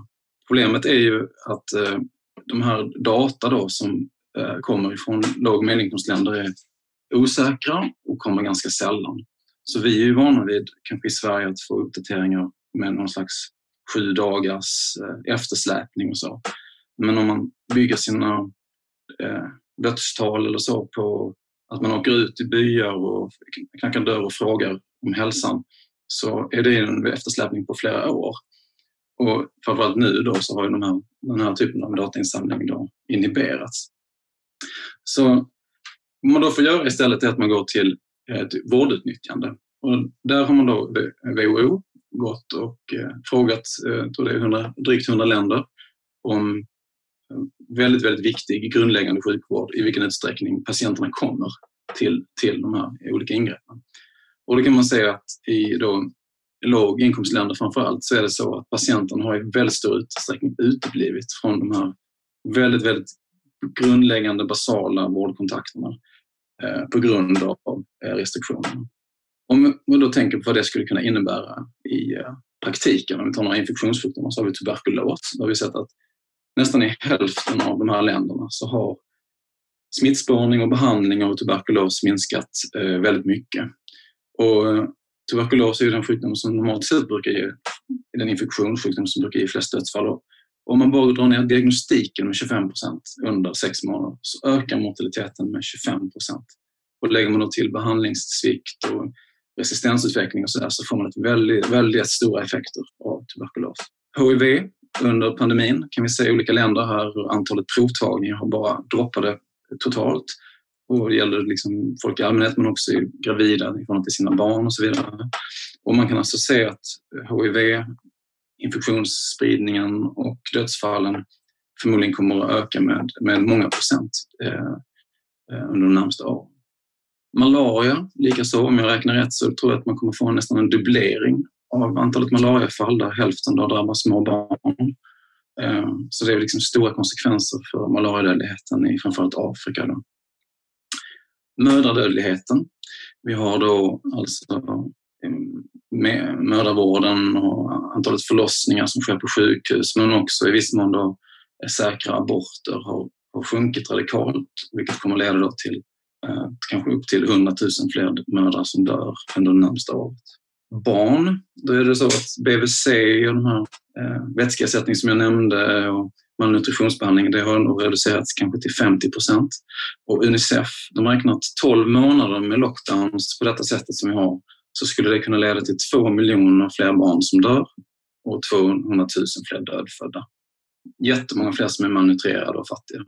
Problemet 0.48 0.86
är 0.86 1.00
ju 1.00 1.22
att 1.24 1.74
eh, 1.74 2.00
de 2.46 2.62
här 2.62 3.04
data 3.04 3.50
då 3.50 3.70
som 3.70 4.10
eh, 4.38 4.56
kommer 4.62 4.94
ifrån 4.94 5.24
låg 5.38 5.58
och 5.58 5.66
medelinkomstländer 5.66 6.34
är 6.34 6.54
osäkra 7.16 7.92
och 8.10 8.20
kommer 8.20 8.42
ganska 8.42 8.70
sällan. 8.70 9.26
Så 9.64 9.80
vi 9.80 10.02
är 10.02 10.06
ju 10.06 10.16
vana 10.16 10.46
vid, 10.46 10.70
kanske 10.84 11.08
i 11.08 11.12
Sverige, 11.12 11.50
att 11.50 11.62
få 11.68 11.82
uppdateringar 11.82 12.52
med 12.74 12.94
någon 12.94 13.10
slags 13.10 13.34
sju 13.94 14.14
dagars 14.14 14.94
eh, 15.02 15.34
eftersläpning 15.34 16.10
och 16.10 16.18
så. 16.18 16.42
Men 16.98 17.18
om 17.18 17.28
man 17.28 17.52
bygger 17.74 17.96
sina 17.96 18.52
eh, 19.24 19.48
dödstal 19.84 20.48
eller 20.48 20.58
så 20.58 20.88
på 20.96 21.34
att 21.74 21.82
man 21.82 21.92
åker 21.92 22.12
ut 22.12 22.42
i 22.42 22.46
byar 22.46 22.94
och 22.94 23.32
knackar 23.80 24.00
dörr 24.00 24.26
och 24.26 24.34
frågar 24.34 24.80
om 25.06 25.14
hälsan 25.14 25.64
så 26.08 26.50
är 26.52 26.64
det 26.64 26.80
en 26.80 27.08
eftersläpning 27.08 27.66
på 27.66 27.74
flera 27.78 28.12
år. 28.12 28.36
Och 29.20 29.48
framförallt 29.66 29.96
nu 29.96 30.12
då 30.12 30.36
så 30.36 30.56
har 30.56 30.64
ju 30.64 30.70
de 30.70 30.82
här, 30.82 31.02
den 31.22 31.40
här 31.40 31.54
typen 31.54 31.84
av 31.84 31.96
datainsamling 31.96 32.68
då 32.68 32.90
inhiberats. 33.08 33.88
Så 35.04 35.50
vad 36.22 36.32
man 36.32 36.42
då 36.42 36.52
får 36.52 36.64
göra 36.64 36.88
istället 36.88 37.24
är 37.24 37.28
att 37.28 37.38
man 37.38 37.50
går 37.50 37.64
till 37.64 37.98
ett 38.32 38.72
vårdutnyttjande. 38.72 39.56
Och 39.82 40.10
där 40.24 40.44
har 40.44 40.54
man 40.54 40.66
då 40.66 40.94
WHO 41.24 41.82
gått 42.12 42.54
och 42.54 42.80
eh, 42.94 43.10
frågat, 43.30 43.62
eh, 43.88 43.94
jag 43.94 44.14
tror 44.14 44.26
det 44.26 44.32
är 44.32 44.40
100, 44.40 44.74
drygt 44.78 45.10
100 45.10 45.26
länder, 45.26 45.66
om 46.22 46.66
väldigt, 47.78 48.06
väldigt 48.06 48.26
viktig 48.26 48.74
grundläggande 48.74 49.22
sjukvård, 49.22 49.76
i 49.76 49.82
vilken 49.82 50.04
utsträckning 50.04 50.64
patienterna 50.64 51.10
kommer 51.12 51.48
till, 51.96 52.26
till 52.42 52.62
de 52.62 52.74
här 52.74 53.14
olika 53.14 53.34
ingreppen. 53.34 53.82
Och 54.48 54.58
då 54.58 54.64
kan 54.64 54.74
man 54.74 54.86
säga 54.86 55.14
att 55.14 55.26
i 55.48 55.78
då 55.78 56.12
låginkomstländer 56.66 57.56
framför 57.56 57.82
allt 57.82 58.04
så 58.04 58.16
är 58.16 58.22
det 58.22 58.30
så 58.30 58.60
att 58.60 58.70
patienterna 58.70 59.24
har 59.24 59.36
i 59.36 59.52
väldigt 59.54 59.74
stor 59.74 59.98
utsträckning 59.98 60.56
uteblivit 60.58 61.26
från 61.42 61.60
de 61.60 61.72
här 61.78 61.94
väldigt, 62.56 62.86
väldigt 62.86 63.10
grundläggande 63.82 64.46
basala 64.46 65.08
vårdkontakterna 65.08 65.90
eh, 66.64 66.88
på 66.92 67.00
grund 67.00 67.44
av 67.44 67.84
eh, 68.06 68.16
restriktionerna. 68.16 68.88
Om 69.48 69.80
man 69.88 70.00
då 70.00 70.12
tänker 70.12 70.38
på 70.38 70.44
vad 70.46 70.56
det 70.56 70.64
skulle 70.64 70.86
kunna 70.86 71.02
innebära 71.02 71.68
i 71.90 72.14
eh, 72.14 72.34
praktiken, 72.66 73.20
om 73.20 73.28
vi 73.28 73.34
tar 73.34 73.44
några 73.44 73.58
infektionssjukdomar 73.58 74.30
så 74.30 74.42
har 74.42 74.48
vi 74.48 74.54
tuberkulos. 74.54 75.20
Då 75.38 75.44
har 75.44 75.50
vi 75.50 75.56
sett 75.56 75.76
att 75.76 75.90
nästan 76.56 76.84
i 76.84 76.96
hälften 77.00 77.62
av 77.62 77.80
de 77.80 77.90
här 77.90 78.02
länderna 78.02 78.48
så 78.50 78.68
har 78.68 78.98
smittspårning 80.00 80.62
och 80.62 80.70
behandling 80.70 81.24
av 81.24 81.36
tuberkulos 81.36 82.04
minskat 82.04 82.50
eh, 82.78 83.00
väldigt 83.00 83.26
mycket. 83.26 83.64
Och 84.38 84.76
eh, 84.76 84.86
tuberkulos 85.32 85.82
är 85.82 85.92
den 85.92 86.04
sjukdom 86.04 86.36
som 86.36 86.58
normalt 86.58 86.86
sett 86.86 87.08
brukar 87.08 87.32
ge, 87.32 87.52
den 88.18 88.30
infektionssjukdom 88.30 89.08
som 89.08 89.22
brukar 89.22 89.40
ge 89.40 89.48
flest 89.48 89.72
dödsfall. 89.72 90.08
Och 90.08 90.24
om 90.70 90.80
man 90.80 90.92
bara 90.92 91.12
drar 91.12 91.28
ner 91.28 91.44
diagnostiken 91.44 92.26
med 92.26 92.36
25 92.36 92.70
procent 92.70 93.02
under 93.28 93.54
sex 93.54 93.84
månader 93.84 94.18
så 94.22 94.48
ökar 94.48 94.80
mortaliteten 94.80 95.52
med 95.52 95.64
25 95.64 96.12
procent. 96.12 96.46
Och 97.02 97.12
lägger 97.12 97.30
man 97.30 97.40
då 97.40 97.48
till 97.52 97.72
behandlingssvikt 97.72 98.84
och 98.92 99.14
resistensutveckling 99.60 100.44
och 100.44 100.50
så 100.50 100.60
där 100.60 100.70
så 100.70 100.84
får 100.90 100.98
man 100.98 101.08
ett 101.08 101.18
väldigt, 101.18 101.70
väldigt 101.70 102.08
stora 102.08 102.44
effekter 102.44 102.82
av 103.06 103.26
tuberkulos. 103.26 103.78
HIV 104.18 104.70
under 105.02 105.32
pandemin 105.32 105.88
kan 105.92 106.04
vi 106.04 106.10
se 106.10 106.28
i 106.28 106.32
olika 106.32 106.54
länder 106.54 106.86
här 106.86 107.06
hur 107.06 107.32
antalet 107.32 107.66
provtagningar 107.78 108.36
har 108.36 108.48
bara 108.48 108.82
droppade 108.82 109.38
totalt. 109.80 110.26
Och 110.88 111.10
det 111.10 111.16
gäller 111.16 111.44
liksom 111.44 111.96
folk 112.02 112.20
i 112.20 112.24
allmänhet 112.24 112.58
men 112.58 112.66
också 112.66 112.92
gravida 113.26 113.66
i 113.70 113.86
förhållande 113.86 114.06
till 114.06 114.16
sina 114.16 114.32
barn 114.32 114.66
och 114.66 114.74
så 114.74 114.84
vidare. 114.84 115.30
Och 115.84 115.96
man 115.96 116.08
kan 116.08 116.18
alltså 116.18 116.38
se 116.38 116.66
att 116.66 116.86
HIV, 117.30 117.84
infektionsspridningen 118.58 120.04
och 120.04 120.40
dödsfallen 120.54 121.26
förmodligen 121.82 122.14
kommer 122.14 122.40
att 122.40 122.52
öka 122.52 122.82
med, 122.82 123.10
med 123.22 123.42
många 123.42 123.70
procent 123.70 124.12
eh, 124.44 124.74
eh 125.52 125.70
under 125.70 125.88
de 125.88 125.94
närmaste 125.94 126.24
åren. 126.24 126.52
Malaria 127.38 128.10
likaså, 128.16 128.68
om 128.68 128.78
jag 128.78 128.88
räknar 128.88 129.14
rätt 129.14 129.34
så 129.34 129.52
tror 129.54 129.72
jag 129.72 129.80
att 129.80 129.86
man 129.86 129.96
kommer 129.96 130.14
få 130.18 130.32
nästan 130.32 130.58
en 130.58 130.70
dubblering 130.70 131.46
av 131.84 131.98
antalet 131.98 132.32
malariafall 132.32 132.98
där 132.98 133.12
hälften 133.12 133.56
då 133.56 133.68
drabbar 133.68 133.94
små 133.94 134.24
barn. 134.24 134.96
Eh, 135.62 135.90
så 136.10 136.26
det 136.26 136.34
är 136.34 136.40
liksom 136.40 136.60
stora 136.60 136.94
konsekvenser 136.94 137.60
för 137.72 137.94
malariadödligheten 137.94 138.88
i 138.88 139.00
framförallt 139.00 139.36
Afrika. 139.38 139.86
Då 139.86 140.04
mödradödligheten. 141.62 142.66
Vi 143.24 143.34
har 143.34 143.60
då 143.60 144.02
alltså 144.16 144.54
eh, 145.24 145.32
med 145.92 146.44
mödravården 146.44 147.38
och 147.38 147.96
antalet 147.96 148.22
förlossningar 148.28 148.86
som 148.86 149.02
sker 149.02 149.16
på 149.16 149.28
sjukhus 149.38 149.96
men 149.96 150.14
också 150.14 150.48
i 150.48 150.52
viss 150.52 150.74
mån 150.74 150.92
då 150.92 151.18
säkra 151.78 152.16
aborter 152.16 152.74
har, 152.86 153.10
har 153.34 153.44
sjunkit 153.44 153.90
radikalt 153.92 154.50
vilket 154.72 155.00
kommer 155.00 155.18
leda 155.18 155.38
då 155.38 155.52
till 155.64 155.84
eh, 156.28 156.48
kanske 156.72 156.92
upp 156.92 157.08
till 157.08 157.24
100 157.24 157.54
000 157.62 157.70
fler 157.94 158.36
mödrar 158.36 158.64
som 158.64 158.86
dör 158.86 159.14
under 159.38 159.54
det 159.54 159.60
närmsta 159.60 159.96
året. 159.96 160.24
Barn, 160.86 161.42
då 161.56 161.74
är 161.74 161.84
det 161.84 161.96
så 161.96 162.06
att 162.06 162.44
BVC 162.46 162.88
och 163.28 163.36
de 163.36 163.46
här 163.46 163.60
eh, 164.00 164.36
vätskeersättning 164.36 164.96
som 164.96 165.10
jag 165.10 165.18
nämnde 165.18 165.90
och 165.90 166.12
malnutritionsbehandling 166.42 167.32
det 167.32 167.42
har 167.42 167.60
nog 167.60 167.84
reducerats 167.84 168.34
kanske 168.34 168.62
till 168.62 168.76
50 168.80 169.12
procent. 169.12 169.50
Och 170.08 170.24
Unicef 170.26 170.70
de 170.96 171.06
har 171.06 171.16
räknat 171.16 171.40
12 171.64 171.88
månader 171.88 172.40
med 172.40 172.60
lockdowns 172.60 173.40
på 173.40 173.46
detta 173.46 173.64
sättet 173.64 173.96
som 173.96 174.10
vi 174.10 174.16
har 174.16 174.42
så 174.72 174.86
skulle 174.86 175.10
det 175.10 175.20
kunna 175.20 175.38
leda 175.38 175.62
till 175.62 175.78
2 175.94 176.10
miljoner 176.10 176.70
fler 176.76 176.94
barn 176.94 177.22
som 177.22 177.42
dör 177.42 177.66
och 178.26 178.40
200 178.54 178.96
000 178.96 179.08
fler 179.50 179.62
dödfödda. 179.66 180.28
Jättemånga 181.04 181.54
fler 181.54 181.68
som 181.68 181.86
är 181.86 181.90
malnutrerade 181.90 182.58
och 182.58 182.68
fattiga. 182.68 183.04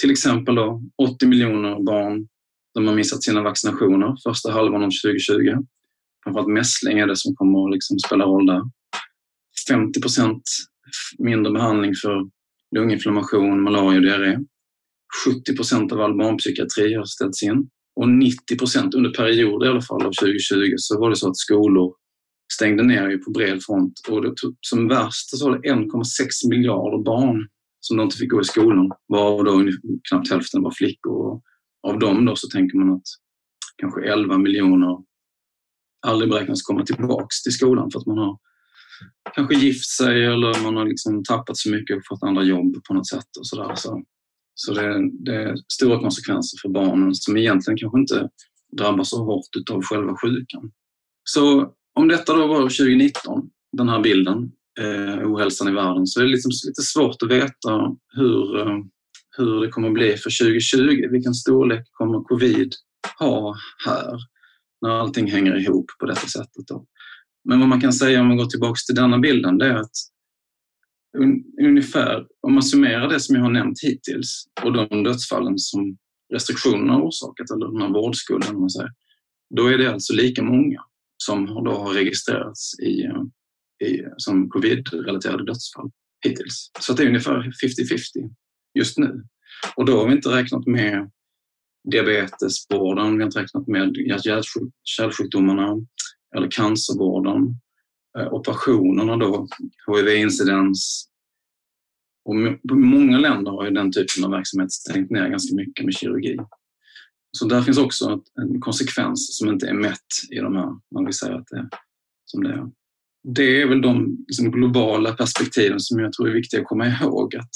Till 0.00 0.10
exempel 0.10 0.54
då 0.54 0.82
80 1.02 1.26
miljoner 1.26 1.84
barn 1.84 2.28
de 2.74 2.86
har 2.86 2.94
missat 2.94 3.22
sina 3.22 3.42
vaccinationer 3.42 4.16
första 4.28 4.52
halvan 4.52 4.82
av 4.82 4.90
2020. 5.04 5.66
Framförallt 6.24 6.48
mässling 6.48 6.98
är 6.98 7.06
det 7.06 7.16
som 7.16 7.34
kommer 7.36 7.64
att 7.64 7.72
liksom 7.72 7.98
spela 7.98 8.24
roll 8.24 8.46
där. 8.46 8.62
50 9.68 10.00
procent 10.00 10.42
mindre 11.18 11.52
behandling 11.52 11.94
för 12.02 12.30
lunginflammation, 12.76 13.62
malaria 13.62 13.96
och 13.96 14.02
diarré. 14.02 14.38
70 15.26 15.56
procent 15.56 15.92
av 15.92 16.00
all 16.00 16.16
barnpsykiatri 16.16 16.94
har 16.94 17.04
ställts 17.04 17.42
in 17.42 17.68
och 17.96 18.08
90 18.08 18.58
procent 18.58 18.94
under 18.94 19.10
perioder 19.10 19.66
i 19.66 19.70
alla 19.70 19.82
fall 19.82 20.06
av 20.06 20.12
2020 20.12 20.74
så 20.76 21.00
var 21.00 21.10
det 21.10 21.16
så 21.16 21.28
att 21.28 21.36
skolor 21.36 21.94
stängde 22.52 22.82
ner 22.82 23.18
på 23.18 23.30
bred 23.30 23.62
front 23.62 23.92
och 24.08 24.22
det 24.22 24.36
tog, 24.36 24.56
som 24.60 24.88
värst 24.88 25.38
så 25.38 25.50
var 25.50 25.58
det 25.58 25.68
1,6 25.68 26.48
miljarder 26.50 27.04
barn 27.04 27.48
som 27.80 27.96
de 27.96 28.02
inte 28.02 28.16
fick 28.16 28.30
gå 28.30 28.40
i 28.40 28.44
skolan, 28.44 28.90
varav 29.08 29.44
då 29.44 29.70
knappt 30.08 30.30
hälften 30.30 30.62
var 30.62 30.70
flickor. 30.70 31.12
Och 31.12 31.42
av 31.88 31.98
dem 31.98 32.24
då 32.24 32.36
så 32.36 32.48
tänker 32.48 32.78
man 32.78 32.92
att 32.92 33.02
kanske 33.76 34.12
11 34.12 34.38
miljoner 34.38 34.98
aldrig 36.06 36.30
beräknas 36.30 36.62
komma 36.62 36.84
tillbaks 36.84 37.42
till 37.42 37.52
skolan 37.52 37.90
för 37.90 37.98
att 37.98 38.06
man 38.06 38.18
har 38.18 38.38
kanske 39.34 39.54
gift 39.54 39.90
sig 39.90 40.24
eller 40.24 40.62
man 40.62 40.76
har 40.76 40.86
liksom 40.86 41.24
tappat 41.24 41.56
så 41.56 41.70
mycket 41.70 41.96
och 41.96 42.02
fått 42.08 42.22
andra 42.22 42.42
jobb 42.42 42.84
på 42.88 42.94
något 42.94 43.08
sätt 43.08 43.36
och 43.38 43.46
sådär. 43.46 43.74
Så, 43.74 44.02
så 44.54 44.74
det, 44.74 45.10
det 45.24 45.34
är 45.34 45.56
stora 45.72 45.98
konsekvenser 45.98 46.58
för 46.62 46.68
barnen 46.68 47.14
som 47.14 47.36
egentligen 47.36 47.78
kanske 47.78 47.98
inte 47.98 48.28
drabbas 48.78 49.10
så 49.10 49.24
hårt 49.24 49.70
av 49.70 49.82
själva 49.82 50.16
sjukan. 50.22 50.70
Så 51.24 51.72
om 51.94 52.08
detta 52.08 52.36
då 52.36 52.46
var 52.46 52.60
2019, 52.60 53.50
den 53.76 53.88
här 53.88 54.00
bilden, 54.00 54.52
eh, 54.80 55.32
ohälsan 55.32 55.68
i 55.68 55.72
världen, 55.72 56.06
så 56.06 56.20
är 56.20 56.24
det 56.24 56.30
liksom 56.30 56.50
lite 56.66 56.82
svårt 56.82 57.22
att 57.22 57.30
veta 57.30 57.96
hur, 58.12 58.58
eh, 58.60 58.78
hur 59.36 59.60
det 59.60 59.68
kommer 59.68 59.88
att 59.88 59.94
bli 59.94 60.16
för 60.16 60.30
2020. 60.30 61.08
Vilken 61.10 61.34
storlek 61.34 61.86
kommer 61.92 62.24
covid 62.24 62.74
ha 63.18 63.56
här 63.86 64.18
när 64.80 64.90
allting 64.90 65.30
hänger 65.30 65.56
ihop 65.56 65.86
på 66.00 66.06
detta 66.06 66.26
sättet? 66.26 66.66
Då? 66.66 66.86
Men 67.44 67.60
vad 67.60 67.68
man 67.68 67.80
kan 67.80 67.92
säga 67.92 68.20
om 68.20 68.28
man 68.28 68.36
går 68.36 68.46
tillbaka 68.46 68.78
till 68.86 68.94
denna 68.94 69.18
bilden 69.18 69.58
det 69.58 69.66
är 69.66 69.74
att 69.74 69.96
ungefär, 71.60 72.26
om 72.40 72.54
man 72.54 72.62
summerar 72.62 73.08
det 73.08 73.20
som 73.20 73.36
jag 73.36 73.42
har 73.42 73.50
nämnt 73.50 73.82
hittills 73.82 74.44
och 74.64 74.72
de 74.72 75.04
dödsfallen 75.04 75.58
som 75.58 75.96
restriktionerna 76.32 76.92
har 76.92 77.02
orsakat, 77.02 77.50
eller 77.50 77.66
den 77.66 77.80
här 77.80 77.88
vårdskulden, 77.88 78.60
man 78.60 78.70
säger, 78.70 78.90
då 79.56 79.66
är 79.66 79.78
det 79.78 79.92
alltså 79.92 80.12
lika 80.12 80.42
många 80.42 80.80
som 81.16 81.46
då 81.46 81.72
har 81.72 81.94
registrerats 81.94 82.78
i, 82.80 83.08
i, 83.86 84.02
som 84.16 84.48
covid-relaterade 84.48 85.44
dödsfall 85.44 85.90
hittills. 86.24 86.70
Så 86.80 86.92
det 86.92 87.02
är 87.02 87.06
ungefär 87.06 87.52
50-50 87.64 88.34
just 88.74 88.98
nu. 88.98 89.24
Och 89.76 89.84
då 89.84 89.98
har 89.98 90.06
vi 90.06 90.12
inte 90.12 90.28
räknat 90.28 90.66
med 90.66 91.10
diabetesvården, 91.84 93.16
vi 93.16 93.22
har 93.22 93.26
inte 93.26 93.40
räknat 93.40 93.66
med 93.66 93.96
hjärt-kärlsjukdomarna, 93.96 95.76
eller 96.36 96.50
cancervården, 96.50 97.54
eh, 98.18 98.32
operationerna 98.32 99.16
då, 99.16 99.48
HIV-incidens. 99.86 101.06
Och 102.24 102.36
många 102.76 103.18
länder 103.18 103.50
har 103.50 103.64
ju 103.64 103.70
den 103.70 103.92
typen 103.92 104.24
av 104.24 104.30
verksamhet 104.30 104.72
stängt 104.72 105.10
ner 105.10 105.28
ganska 105.28 105.56
mycket 105.56 105.84
med 105.84 105.94
kirurgi. 105.94 106.36
Så 107.32 107.44
där 107.44 107.62
finns 107.62 107.78
också 107.78 108.22
en 108.40 108.60
konsekvens 108.60 109.38
som 109.38 109.48
inte 109.48 109.66
är 109.66 109.74
mätt 109.74 109.96
i 110.30 110.36
de 110.36 110.56
här, 110.56 110.70
när 110.90 111.06
vi 111.06 111.12
säger 111.12 111.34
att 111.34 111.46
det 111.50 111.58
är 111.58 111.68
som 112.24 112.42
det 112.42 112.52
är. 112.52 112.70
Det 113.34 113.62
är 113.62 113.68
väl 113.68 113.82
de 113.82 114.24
liksom, 114.28 114.50
globala 114.50 115.12
perspektiven 115.12 115.80
som 115.80 115.98
jag 115.98 116.12
tror 116.12 116.28
är 116.28 116.34
viktiga 116.34 116.60
att 116.60 116.66
komma 116.66 116.86
ihåg. 116.86 117.36
Att 117.36 117.50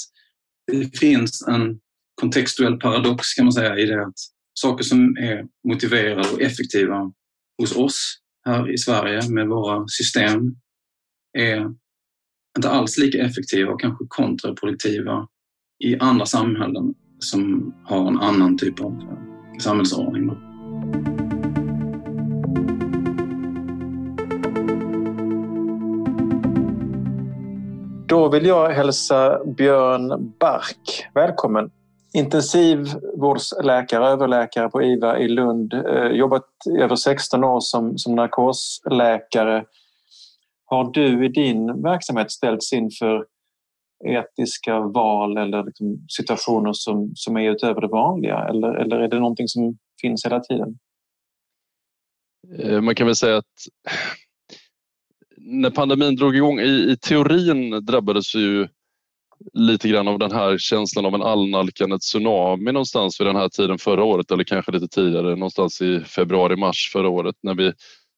det 0.71 0.97
finns 0.97 1.47
en 1.47 1.79
kontextuell 2.15 2.79
paradox 2.79 3.33
kan 3.33 3.45
man 3.45 3.53
säga 3.53 3.77
i 3.77 3.85
det 3.85 4.05
att 4.05 4.19
saker 4.53 4.83
som 4.83 5.17
är 5.17 5.45
motiverade 5.67 6.29
och 6.29 6.41
effektiva 6.41 7.11
hos 7.57 7.75
oss 7.75 8.19
här 8.45 8.73
i 8.73 8.77
Sverige 8.77 9.29
med 9.29 9.47
våra 9.47 9.87
system 9.87 10.55
är 11.37 11.73
inte 12.57 12.69
alls 12.69 12.97
lika 12.97 13.17
effektiva 13.17 13.71
och 13.71 13.81
kanske 13.81 14.05
kontraproduktiva 14.07 15.27
i 15.83 15.97
andra 15.99 16.25
samhällen 16.25 16.93
som 17.19 17.73
har 17.85 18.07
en 18.07 18.19
annan 18.19 18.57
typ 18.57 18.79
av 18.79 19.17
samhällsordning. 19.59 20.29
Då 28.07 28.29
vill 28.29 28.45
jag 28.45 28.69
hälsa 28.69 29.39
Björn 29.57 30.33
Bark 30.39 31.07
välkommen. 31.13 31.71
Intensivvårdsläkare, 32.15 34.07
överläkare 34.07 34.69
på 34.69 34.83
IVA 34.83 35.19
i 35.19 35.27
Lund. 35.27 35.73
Eh, 35.73 36.07
jobbat 36.07 36.45
i 36.69 36.81
över 36.81 36.95
16 36.95 37.43
år 37.43 37.59
som, 37.59 37.97
som 37.97 38.15
narkosläkare. 38.15 39.65
Har 40.65 40.91
du 40.91 41.25
i 41.25 41.29
din 41.29 41.81
verksamhet 41.81 42.31
ställts 42.31 42.73
inför 42.73 43.25
etiska 44.05 44.79
val 44.79 45.37
eller 45.37 45.63
liksom 45.63 46.05
situationer 46.09 46.73
som, 46.73 47.11
som 47.15 47.37
är 47.37 47.51
utöver 47.51 47.81
det 47.81 47.87
vanliga? 47.87 48.47
Eller, 48.49 48.73
eller 48.73 48.99
är 48.99 49.07
det 49.07 49.19
någonting 49.19 49.47
som 49.47 49.77
finns 50.01 50.25
hela 50.25 50.39
tiden? 50.39 50.77
Eh, 52.59 52.81
man 52.81 52.95
kan 52.95 53.07
väl 53.07 53.15
säga 53.15 53.37
att 53.37 53.53
när 55.37 55.69
pandemin 55.69 56.15
drog 56.15 56.35
igång, 56.35 56.59
i, 56.59 56.91
i 56.91 56.97
teorin 56.97 57.85
drabbades 57.85 58.35
ju 58.35 58.67
lite 59.53 59.89
grann 59.89 60.07
av 60.07 60.19
den 60.19 60.31
här 60.31 60.57
känslan 60.57 61.05
av 61.05 61.15
en 61.15 61.21
allnalkande 61.21 61.97
tsunami 61.99 62.71
någonstans 62.71 63.19
vid 63.19 63.27
den 63.27 63.35
här 63.35 63.49
tiden 63.49 63.77
förra 63.77 64.03
året 64.03 64.31
eller 64.31 64.43
kanske 64.43 64.71
lite 64.71 64.87
tidigare, 64.87 65.29
någonstans 65.29 65.81
i 65.81 65.99
februari-mars 65.99 66.89
förra 66.93 67.09
året 67.09 67.35
när 67.43 67.55
vi 67.55 67.73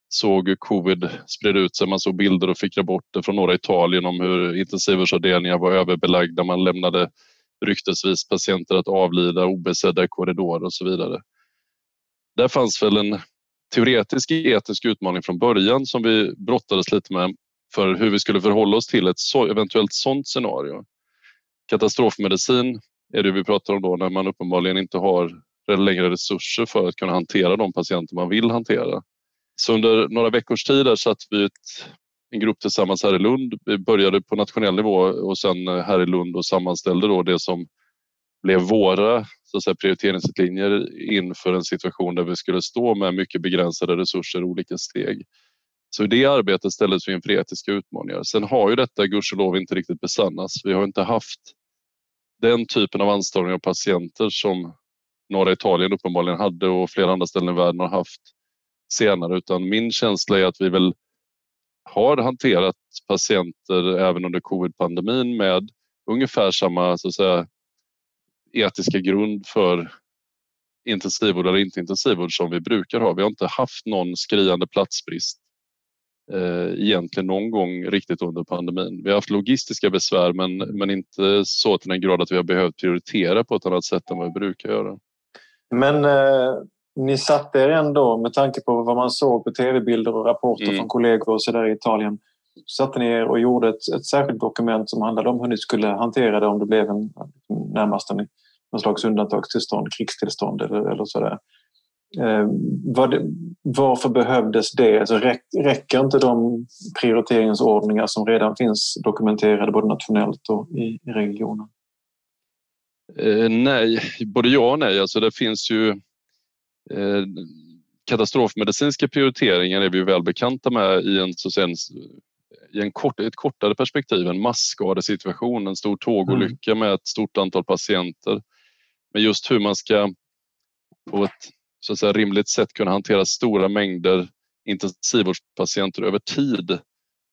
såg 0.09 0.47
hur 0.47 0.55
covid 0.55 1.09
spred 1.27 1.57
ut 1.57 1.75
sig. 1.75 1.87
Man 1.87 1.99
såg 1.99 2.15
bilder 2.15 2.49
och 2.49 2.57
fick 2.57 2.77
rapporter 2.77 3.21
från 3.21 3.35
norra 3.35 3.55
Italien 3.55 4.05
om 4.05 4.19
hur 4.19 4.55
intensivvårdsavdelningar 4.57 5.57
var 5.57 5.71
överbelagda. 5.71 6.43
Man 6.43 6.63
lämnade 6.63 7.09
ryktesvis 7.65 8.27
patienter 8.27 8.75
att 8.75 8.87
avlida 8.87 9.45
obesedda 9.45 10.03
i 10.03 10.07
korridorer 10.09 10.63
och 10.63 10.73
så 10.73 10.85
vidare. 10.85 11.21
Där 12.35 12.47
fanns 12.47 12.83
väl 12.83 12.97
en 12.97 13.19
teoretisk 13.75 14.31
etisk 14.31 14.85
utmaning 14.85 15.21
från 15.21 15.39
början 15.39 15.85
som 15.85 16.03
vi 16.03 16.35
brottades 16.37 16.91
lite 16.91 17.13
med 17.13 17.35
för 17.75 17.95
hur 17.95 18.09
vi 18.09 18.19
skulle 18.19 18.41
förhålla 18.41 18.77
oss 18.77 18.87
till 18.87 19.07
ett 19.07 19.15
eventuellt 19.49 19.93
sådant 19.93 20.27
scenario. 20.27 20.83
Katastrofmedicin 21.67 22.79
är 23.13 23.23
det 23.23 23.31
vi 23.31 23.43
pratar 23.43 23.73
om 23.73 23.81
då 23.81 23.95
när 23.95 24.09
man 24.09 24.27
uppenbarligen 24.27 24.77
inte 24.77 24.97
har 24.97 25.31
längre 25.77 26.09
resurser 26.09 26.65
för 26.65 26.87
att 26.87 26.95
kunna 26.95 27.11
hantera 27.11 27.55
de 27.55 27.73
patienter 27.73 28.15
man 28.15 28.29
vill 28.29 28.51
hantera. 28.51 29.03
Så 29.55 29.73
under 29.73 30.07
några 30.07 30.29
veckors 30.29 30.63
tid 30.63 30.85
där 30.85 30.95
satt 30.95 31.17
vi 31.29 31.43
ett, 31.43 31.51
en 32.31 32.39
grupp 32.39 32.59
tillsammans 32.59 33.03
här 33.03 33.15
i 33.15 33.19
Lund. 33.19 33.53
Vi 33.65 33.77
började 33.77 34.21
på 34.21 34.35
nationell 34.35 34.75
nivå 34.75 34.97
och 34.99 35.37
sen 35.37 35.67
eh, 35.67 35.83
här 35.83 36.01
i 36.01 36.05
Lund 36.05 36.35
och 36.35 36.45
sammanställde 36.45 37.07
då 37.07 37.23
det 37.23 37.39
som 37.39 37.67
blev 38.43 38.59
våra 38.61 39.25
så 39.43 39.57
att 39.57 39.63
säga, 39.63 39.75
prioriteringslinjer 39.75 41.01
inför 41.11 41.53
en 41.53 41.63
situation 41.63 42.15
där 42.15 42.23
vi 42.23 42.35
skulle 42.35 42.61
stå 42.61 42.95
med 42.95 43.13
mycket 43.13 43.41
begränsade 43.41 43.97
resurser 43.97 44.39
i 44.39 44.43
olika 44.43 44.77
steg. 44.77 45.23
Så 45.89 46.03
i 46.03 46.07
det 46.07 46.25
arbetet 46.25 46.71
ställdes 46.73 47.07
vi 47.07 47.13
inför 47.13 47.31
etiska 47.31 47.71
utmaningar. 47.71 48.23
Sen 48.23 48.43
har 48.43 48.69
ju 48.69 48.75
detta 48.75 49.07
gudskelov 49.07 49.57
inte 49.57 49.75
riktigt 49.75 50.01
besannats. 50.01 50.53
Vi 50.63 50.73
har 50.73 50.83
inte 50.83 51.01
haft 51.01 51.39
den 52.41 52.65
typen 52.65 53.01
av 53.01 53.09
anstrångning 53.09 53.53
av 53.53 53.59
patienter 53.59 54.29
som 54.29 54.75
norra 55.29 55.51
Italien 55.51 55.93
uppenbarligen 55.93 56.39
hade 56.39 56.67
och 56.67 56.89
flera 56.89 57.11
andra 57.11 57.27
ställen 57.27 57.49
i 57.49 57.57
världen 57.57 57.79
har 57.79 57.89
haft 57.89 58.21
senare 58.93 59.37
utan 59.37 59.69
min 59.69 59.91
känsla 59.91 60.39
är 60.39 60.45
att 60.45 60.61
vi 60.61 60.69
väl 60.69 60.93
har 61.83 62.17
hanterat 62.17 62.75
patienter 63.07 63.97
även 63.99 64.25
under 64.25 64.39
covid-pandemin 64.39 65.37
med 65.37 65.69
ungefär 66.11 66.51
samma 66.51 66.97
så 66.97 67.07
att 67.07 67.13
säga, 67.13 67.47
etiska 68.53 68.99
grund 68.99 69.47
för 69.47 69.91
intensivvård 70.85 71.47
eller 71.47 71.57
inte 71.57 71.79
intensivvård 71.79 72.37
som 72.37 72.49
vi 72.49 72.59
brukar 72.61 72.99
ha. 72.99 73.13
Vi 73.13 73.21
har 73.21 73.29
inte 73.29 73.47
haft 73.47 73.85
någon 73.85 74.15
skriande 74.15 74.67
platsbrist 74.67 75.41
eh, 76.33 76.83
egentligen 76.83 77.27
någon 77.27 77.51
gång 77.51 77.83
riktigt 77.83 78.21
under 78.21 78.43
pandemin. 78.43 79.01
Vi 79.03 79.09
har 79.09 79.17
haft 79.17 79.29
logistiska 79.29 79.89
besvär 79.89 80.33
men, 80.33 80.57
men 80.57 80.89
inte 80.89 81.41
så 81.45 81.77
till 81.77 81.89
den 81.89 82.01
grad 82.01 82.21
att 82.21 82.31
vi 82.31 82.35
har 82.35 82.43
behövt 82.43 82.77
prioritera 82.77 83.43
på 83.43 83.55
ett 83.55 83.65
annat 83.65 83.83
sätt 83.83 84.11
än 84.11 84.17
vad 84.17 84.27
vi 84.27 84.39
brukar 84.39 84.69
göra. 84.69 84.97
Men 85.75 86.05
eh, 86.05 86.53
ni 86.95 87.17
satte 87.17 87.59
er 87.59 87.69
ändå, 87.69 88.17
med 88.17 88.33
tanke 88.33 88.61
på 88.61 88.83
vad 88.83 88.95
man 88.95 89.09
såg 89.09 89.43
på 89.43 89.51
tv-bilder 89.51 90.15
och 90.15 90.25
rapporter 90.25 90.63
mm. 90.63 90.77
från 90.77 90.87
kollegor 90.87 91.33
och 91.33 91.43
så 91.43 91.51
där 91.51 91.69
i 91.69 91.71
Italien, 91.71 92.17
satte 92.77 92.99
ni 92.99 93.05
er 93.05 93.25
och 93.25 93.39
gjorde 93.39 93.69
ett, 93.69 93.93
ett 93.95 94.05
särskilt 94.05 94.39
dokument 94.39 94.89
som 94.89 95.01
handlade 95.01 95.29
om 95.29 95.39
hur 95.39 95.47
ni 95.47 95.57
skulle 95.57 95.87
hantera 95.87 96.39
det 96.39 96.47
om 96.47 96.59
det 96.59 96.65
blev 96.65 96.89
en, 96.89 97.13
närmast 97.73 98.11
en, 98.11 98.27
någon 98.71 98.79
slags 98.81 99.05
undantagstillstånd, 99.05 99.87
krigstillstånd 99.97 100.61
eller, 100.61 100.91
eller 100.91 101.05
sådär. 101.05 101.37
Eh, 102.15 102.47
var 102.85 103.21
varför 103.61 104.09
behövdes 104.09 104.71
det? 104.71 104.99
Alltså, 104.99 105.17
räck, 105.17 105.41
räcker 105.57 105.99
inte 105.99 106.19
de 106.19 106.65
prioriteringsordningar 107.01 108.07
som 108.07 108.25
redan 108.25 108.55
finns 108.55 108.97
dokumenterade 109.03 109.71
både 109.71 109.87
nationellt 109.87 110.49
och 110.49 110.69
i, 110.69 110.99
regionen? 111.05 111.67
Eh, 113.15 113.49
nej, 113.49 113.99
både 114.25 114.49
ja 114.49 114.71
och 114.71 114.79
nej. 114.79 114.99
Alltså 114.99 115.19
det 115.19 115.35
finns 115.35 115.71
ju 115.71 115.89
eh, 116.89 117.23
katastrofmedicinska 118.05 119.07
prioriteringar 119.07 119.81
är 119.81 119.89
vi 119.89 120.03
väl 120.03 120.23
bekanta 120.23 120.69
med 120.69 121.03
i 121.03 121.19
en, 121.19 121.33
så 121.33 121.51
sen, 121.51 121.71
i 122.73 122.81
en 122.81 122.91
kort, 122.91 123.19
ett 123.19 123.35
kortare 123.35 123.75
perspektiv, 123.75 124.27
en 124.27 124.41
massskadesituation, 124.41 125.67
en 125.67 125.75
stor 125.75 125.97
tågolycka 125.97 126.71
mm. 126.71 126.79
med 126.79 126.93
ett 126.93 127.07
stort 127.07 127.37
antal 127.37 127.63
patienter. 127.63 128.41
Men 129.13 129.23
just 129.23 129.51
hur 129.51 129.59
man 129.59 129.75
ska 129.75 130.13
på 131.11 131.23
ett 131.23 131.56
så 131.79 131.93
att 131.93 131.99
säga, 131.99 132.13
rimligt 132.13 132.49
sätt 132.49 132.73
kunna 132.73 132.91
hantera 132.91 133.25
stora 133.25 133.67
mängder 133.67 134.27
intensivvårdspatienter 134.65 136.03
över 136.03 136.19
tid 136.19 136.79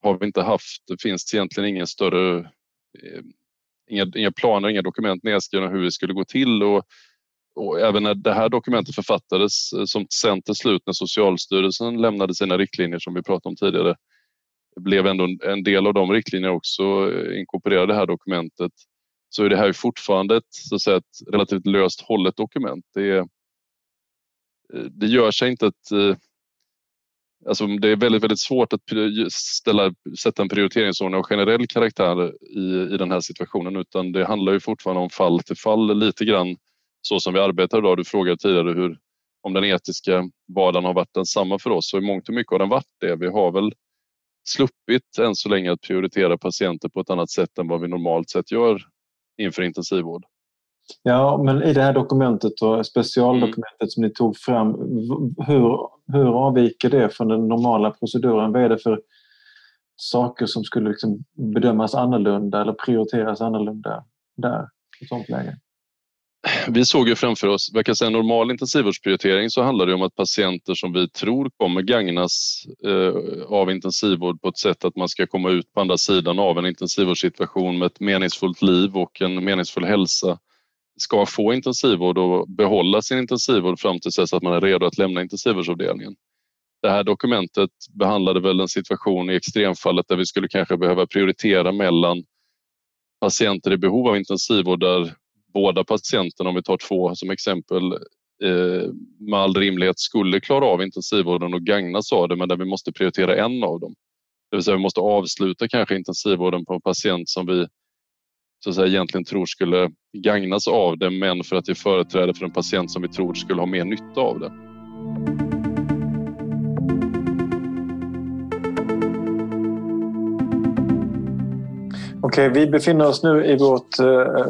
har 0.02 0.18
vi 0.18 0.26
inte 0.26 0.42
haft. 0.42 0.82
Det 0.86 1.02
finns 1.02 1.34
egentligen 1.34 1.68
ingen 1.68 1.86
större, 1.86 2.38
eh, 2.38 3.22
inga, 3.90 4.06
inga 4.16 4.32
planer, 4.32 4.68
inga 4.68 4.82
dokument 4.82 5.22
nedskrivna 5.22 5.68
hur 5.68 5.82
det 5.82 5.92
skulle 5.92 6.14
gå 6.14 6.24
till 6.24 6.62
och, 6.62 6.82
och 7.54 7.80
även 7.80 8.02
när 8.02 8.14
det 8.14 8.34
här 8.34 8.48
dokumentet 8.48 8.94
författades 8.94 9.72
eh, 9.72 9.84
som 9.84 10.06
sen 10.10 10.42
till 10.42 10.54
slut 10.54 10.82
när 10.86 10.92
Socialstyrelsen 10.92 12.02
lämnade 12.02 12.34
sina 12.34 12.58
riktlinjer 12.58 12.98
som 12.98 13.14
vi 13.14 13.22
pratade 13.22 13.48
om 13.48 13.56
tidigare 13.56 13.96
blev 14.80 15.06
ändå 15.06 15.28
en 15.44 15.62
del 15.62 15.86
av 15.86 15.94
de 15.94 16.12
riktlinjerna 16.12 16.54
också 16.54 16.82
eh, 16.82 17.40
inkorporerade 17.40 17.92
det 17.92 17.98
här 17.98 18.06
dokumentet 18.06 18.72
så 19.28 19.44
är 19.44 19.48
det 19.48 19.56
här 19.56 19.72
fortfarande 19.72 20.36
ett, 20.36 20.44
så 20.50 20.74
att 20.74 20.82
säga, 20.82 20.96
ett 20.96 21.32
relativt 21.32 21.66
löst 21.66 22.00
hållet 22.00 22.36
dokument. 22.36 22.84
Det 22.94 23.10
är, 23.10 23.24
det 24.90 25.06
gör 25.06 25.30
sig 25.30 25.50
inte 25.50 25.66
att 25.66 25.90
eh, 25.92 26.16
Alltså 27.46 27.66
det 27.66 27.88
är 27.88 27.96
väldigt, 27.96 28.22
väldigt 28.22 28.40
svårt 28.40 28.72
att 28.72 28.80
ställa, 29.30 29.94
sätta 30.18 30.42
en 30.42 30.48
prioriteringsordning 30.48 31.18
av 31.18 31.22
generell 31.24 31.66
karaktär 31.66 32.32
i, 32.56 32.94
i 32.94 32.96
den 32.96 33.10
här 33.10 33.20
situationen 33.20 33.76
utan 33.76 34.12
det 34.12 34.24
handlar 34.24 34.52
ju 34.52 34.60
fortfarande 34.60 35.02
om 35.02 35.10
fall 35.10 35.40
till 35.40 35.56
fall 35.56 35.98
lite 35.98 36.24
grann 36.24 36.56
så 37.02 37.20
som 37.20 37.34
vi 37.34 37.40
arbetar 37.40 37.78
idag. 37.78 37.96
Du 37.96 38.04
frågade 38.04 38.36
tidigare 38.36 38.72
hur, 38.72 38.98
om 39.42 39.52
den 39.52 39.64
etiska 39.64 40.30
vardagen 40.54 40.84
har 40.84 40.94
varit 40.94 41.14
densamma 41.14 41.58
för 41.58 41.70
oss 41.70 41.94
och 41.94 42.02
i 42.02 42.06
mångt 42.06 42.28
och 42.28 42.34
mycket 42.34 42.50
har 42.52 42.58
den 42.58 42.68
varit 42.68 42.94
det. 43.00 43.16
Vi 43.16 43.26
har 43.26 43.52
väl 43.52 43.72
sluppit 44.48 45.18
än 45.18 45.34
så 45.34 45.48
länge 45.48 45.72
att 45.72 45.80
prioritera 45.80 46.38
patienter 46.38 46.88
på 46.88 47.00
ett 47.00 47.10
annat 47.10 47.30
sätt 47.30 47.58
än 47.58 47.68
vad 47.68 47.80
vi 47.80 47.88
normalt 47.88 48.30
sett 48.30 48.52
gör 48.52 48.82
inför 49.38 49.62
intensivvård. 49.62 50.24
Ja, 51.02 51.42
men 51.44 51.62
i 51.62 51.72
det 51.72 51.82
här 51.82 51.92
dokumentet 51.92 52.62
och 52.62 52.86
specialdokumentet 52.86 53.80
mm. 53.80 53.88
som 53.88 54.02
ni 54.02 54.10
tog 54.10 54.36
fram, 54.36 54.74
hur, 55.46 55.78
hur 56.12 56.46
avviker 56.46 56.90
det 56.90 57.08
från 57.08 57.28
den 57.28 57.48
normala 57.48 57.90
proceduren? 57.90 58.52
Vad 58.52 58.62
är 58.62 58.68
det 58.68 58.78
för 58.78 59.00
saker 59.96 60.46
som 60.46 60.64
skulle 60.64 60.90
liksom 60.90 61.24
bedömas 61.54 61.94
annorlunda 61.94 62.60
eller 62.60 62.72
prioriteras 62.72 63.40
annorlunda 63.40 64.04
där 64.36 64.68
i 65.00 65.06
sånt 65.06 65.28
läge? 65.28 65.56
Vi 66.68 66.84
såg 66.84 67.08
ju 67.08 67.14
framför 67.14 67.48
oss, 67.48 67.70
vad 67.74 67.86
kan 67.86 67.96
säga 67.96 68.10
normal 68.10 68.50
intensivvårdsprioritering 68.50 69.50
så 69.50 69.62
handlar 69.62 69.86
det 69.86 69.94
om 69.94 70.02
att 70.02 70.14
patienter 70.14 70.74
som 70.74 70.92
vi 70.92 71.08
tror 71.08 71.50
kommer 71.56 71.82
gagnas 71.82 72.64
eh, 72.86 73.42
av 73.48 73.70
intensivvård 73.70 74.40
på 74.40 74.48
ett 74.48 74.58
sätt 74.58 74.84
att 74.84 74.96
man 74.96 75.08
ska 75.08 75.26
komma 75.26 75.50
ut 75.50 75.72
på 75.72 75.80
andra 75.80 75.96
sidan 75.96 76.38
av 76.38 76.58
en 76.58 76.66
intensivvårdssituation 76.66 77.78
med 77.78 77.86
ett 77.86 78.00
meningsfullt 78.00 78.62
liv 78.62 78.96
och 78.96 79.22
en 79.22 79.44
meningsfull 79.44 79.84
hälsa 79.84 80.38
ska 80.96 81.26
få 81.26 81.54
intensivvård 81.54 82.18
och 82.18 82.48
behålla 82.48 83.02
sin 83.02 83.18
intensivvård 83.18 83.80
fram 83.80 84.00
till 84.00 84.10
dess 84.16 84.32
att 84.32 84.42
man 84.42 84.52
är 84.52 84.60
redo 84.60 84.86
att 84.86 84.98
lämna 84.98 85.22
intensivvårdsavdelningen. 85.22 86.16
Det 86.82 86.90
här 86.90 87.04
dokumentet 87.04 87.70
behandlade 87.98 88.40
väl 88.40 88.60
en 88.60 88.68
situation 88.68 89.30
i 89.30 89.34
extremfallet 89.34 90.08
där 90.08 90.16
vi 90.16 90.26
skulle 90.26 90.48
kanske 90.48 90.76
behöva 90.76 91.06
prioritera 91.06 91.72
mellan 91.72 92.24
patienter 93.20 93.72
i 93.72 93.76
behov 93.76 94.08
av 94.08 94.16
intensivvård 94.16 94.80
där 94.80 95.14
båda 95.54 95.84
patienterna, 95.84 96.48
om 96.48 96.56
vi 96.56 96.62
tar 96.62 96.76
två 96.76 97.14
som 97.14 97.30
exempel, 97.30 97.92
eh, 98.44 98.90
med 99.18 99.40
all 99.40 99.54
rimlighet 99.54 99.98
skulle 99.98 100.40
klara 100.40 100.66
av 100.66 100.82
intensivvården 100.82 101.54
och 101.54 101.62
gagnas 101.62 102.12
av 102.12 102.28
det 102.28 102.36
men 102.36 102.48
där 102.48 102.56
vi 102.56 102.64
måste 102.64 102.92
prioritera 102.92 103.36
en 103.44 103.64
av 103.64 103.80
dem. 103.80 103.94
Det 104.50 104.56
vill 104.56 104.64
säga 104.64 104.76
vi 104.76 104.82
måste 104.82 105.00
avsluta 105.00 105.68
kanske 105.68 105.96
intensivvården 105.96 106.64
på 106.64 106.74
en 106.74 106.80
patient 106.80 107.28
som 107.28 107.46
vi 107.46 107.66
så 108.64 108.70
att 108.70 108.76
säga, 108.76 108.86
egentligen 108.86 109.24
tror 109.24 109.46
skulle 109.46 109.90
gagnas 110.12 110.68
av 110.68 110.98
det 110.98 111.10
men 111.10 111.44
för 111.44 111.56
att 111.56 111.68
vi 111.68 111.74
företräder 111.74 112.32
för 112.32 112.44
en 112.44 112.50
patient 112.50 112.90
som 112.90 113.02
vi 113.02 113.08
tror 113.08 113.34
skulle 113.34 113.60
ha 113.60 113.66
mer 113.66 113.84
nytta 113.84 114.20
av 114.20 114.40
det. 114.40 114.52
Okej, 122.22 122.48
vi 122.48 122.66
befinner 122.66 123.06
oss 123.06 123.22
nu 123.22 123.46
i 123.46 123.56
vårt 123.56 123.98
eh, 123.98 124.46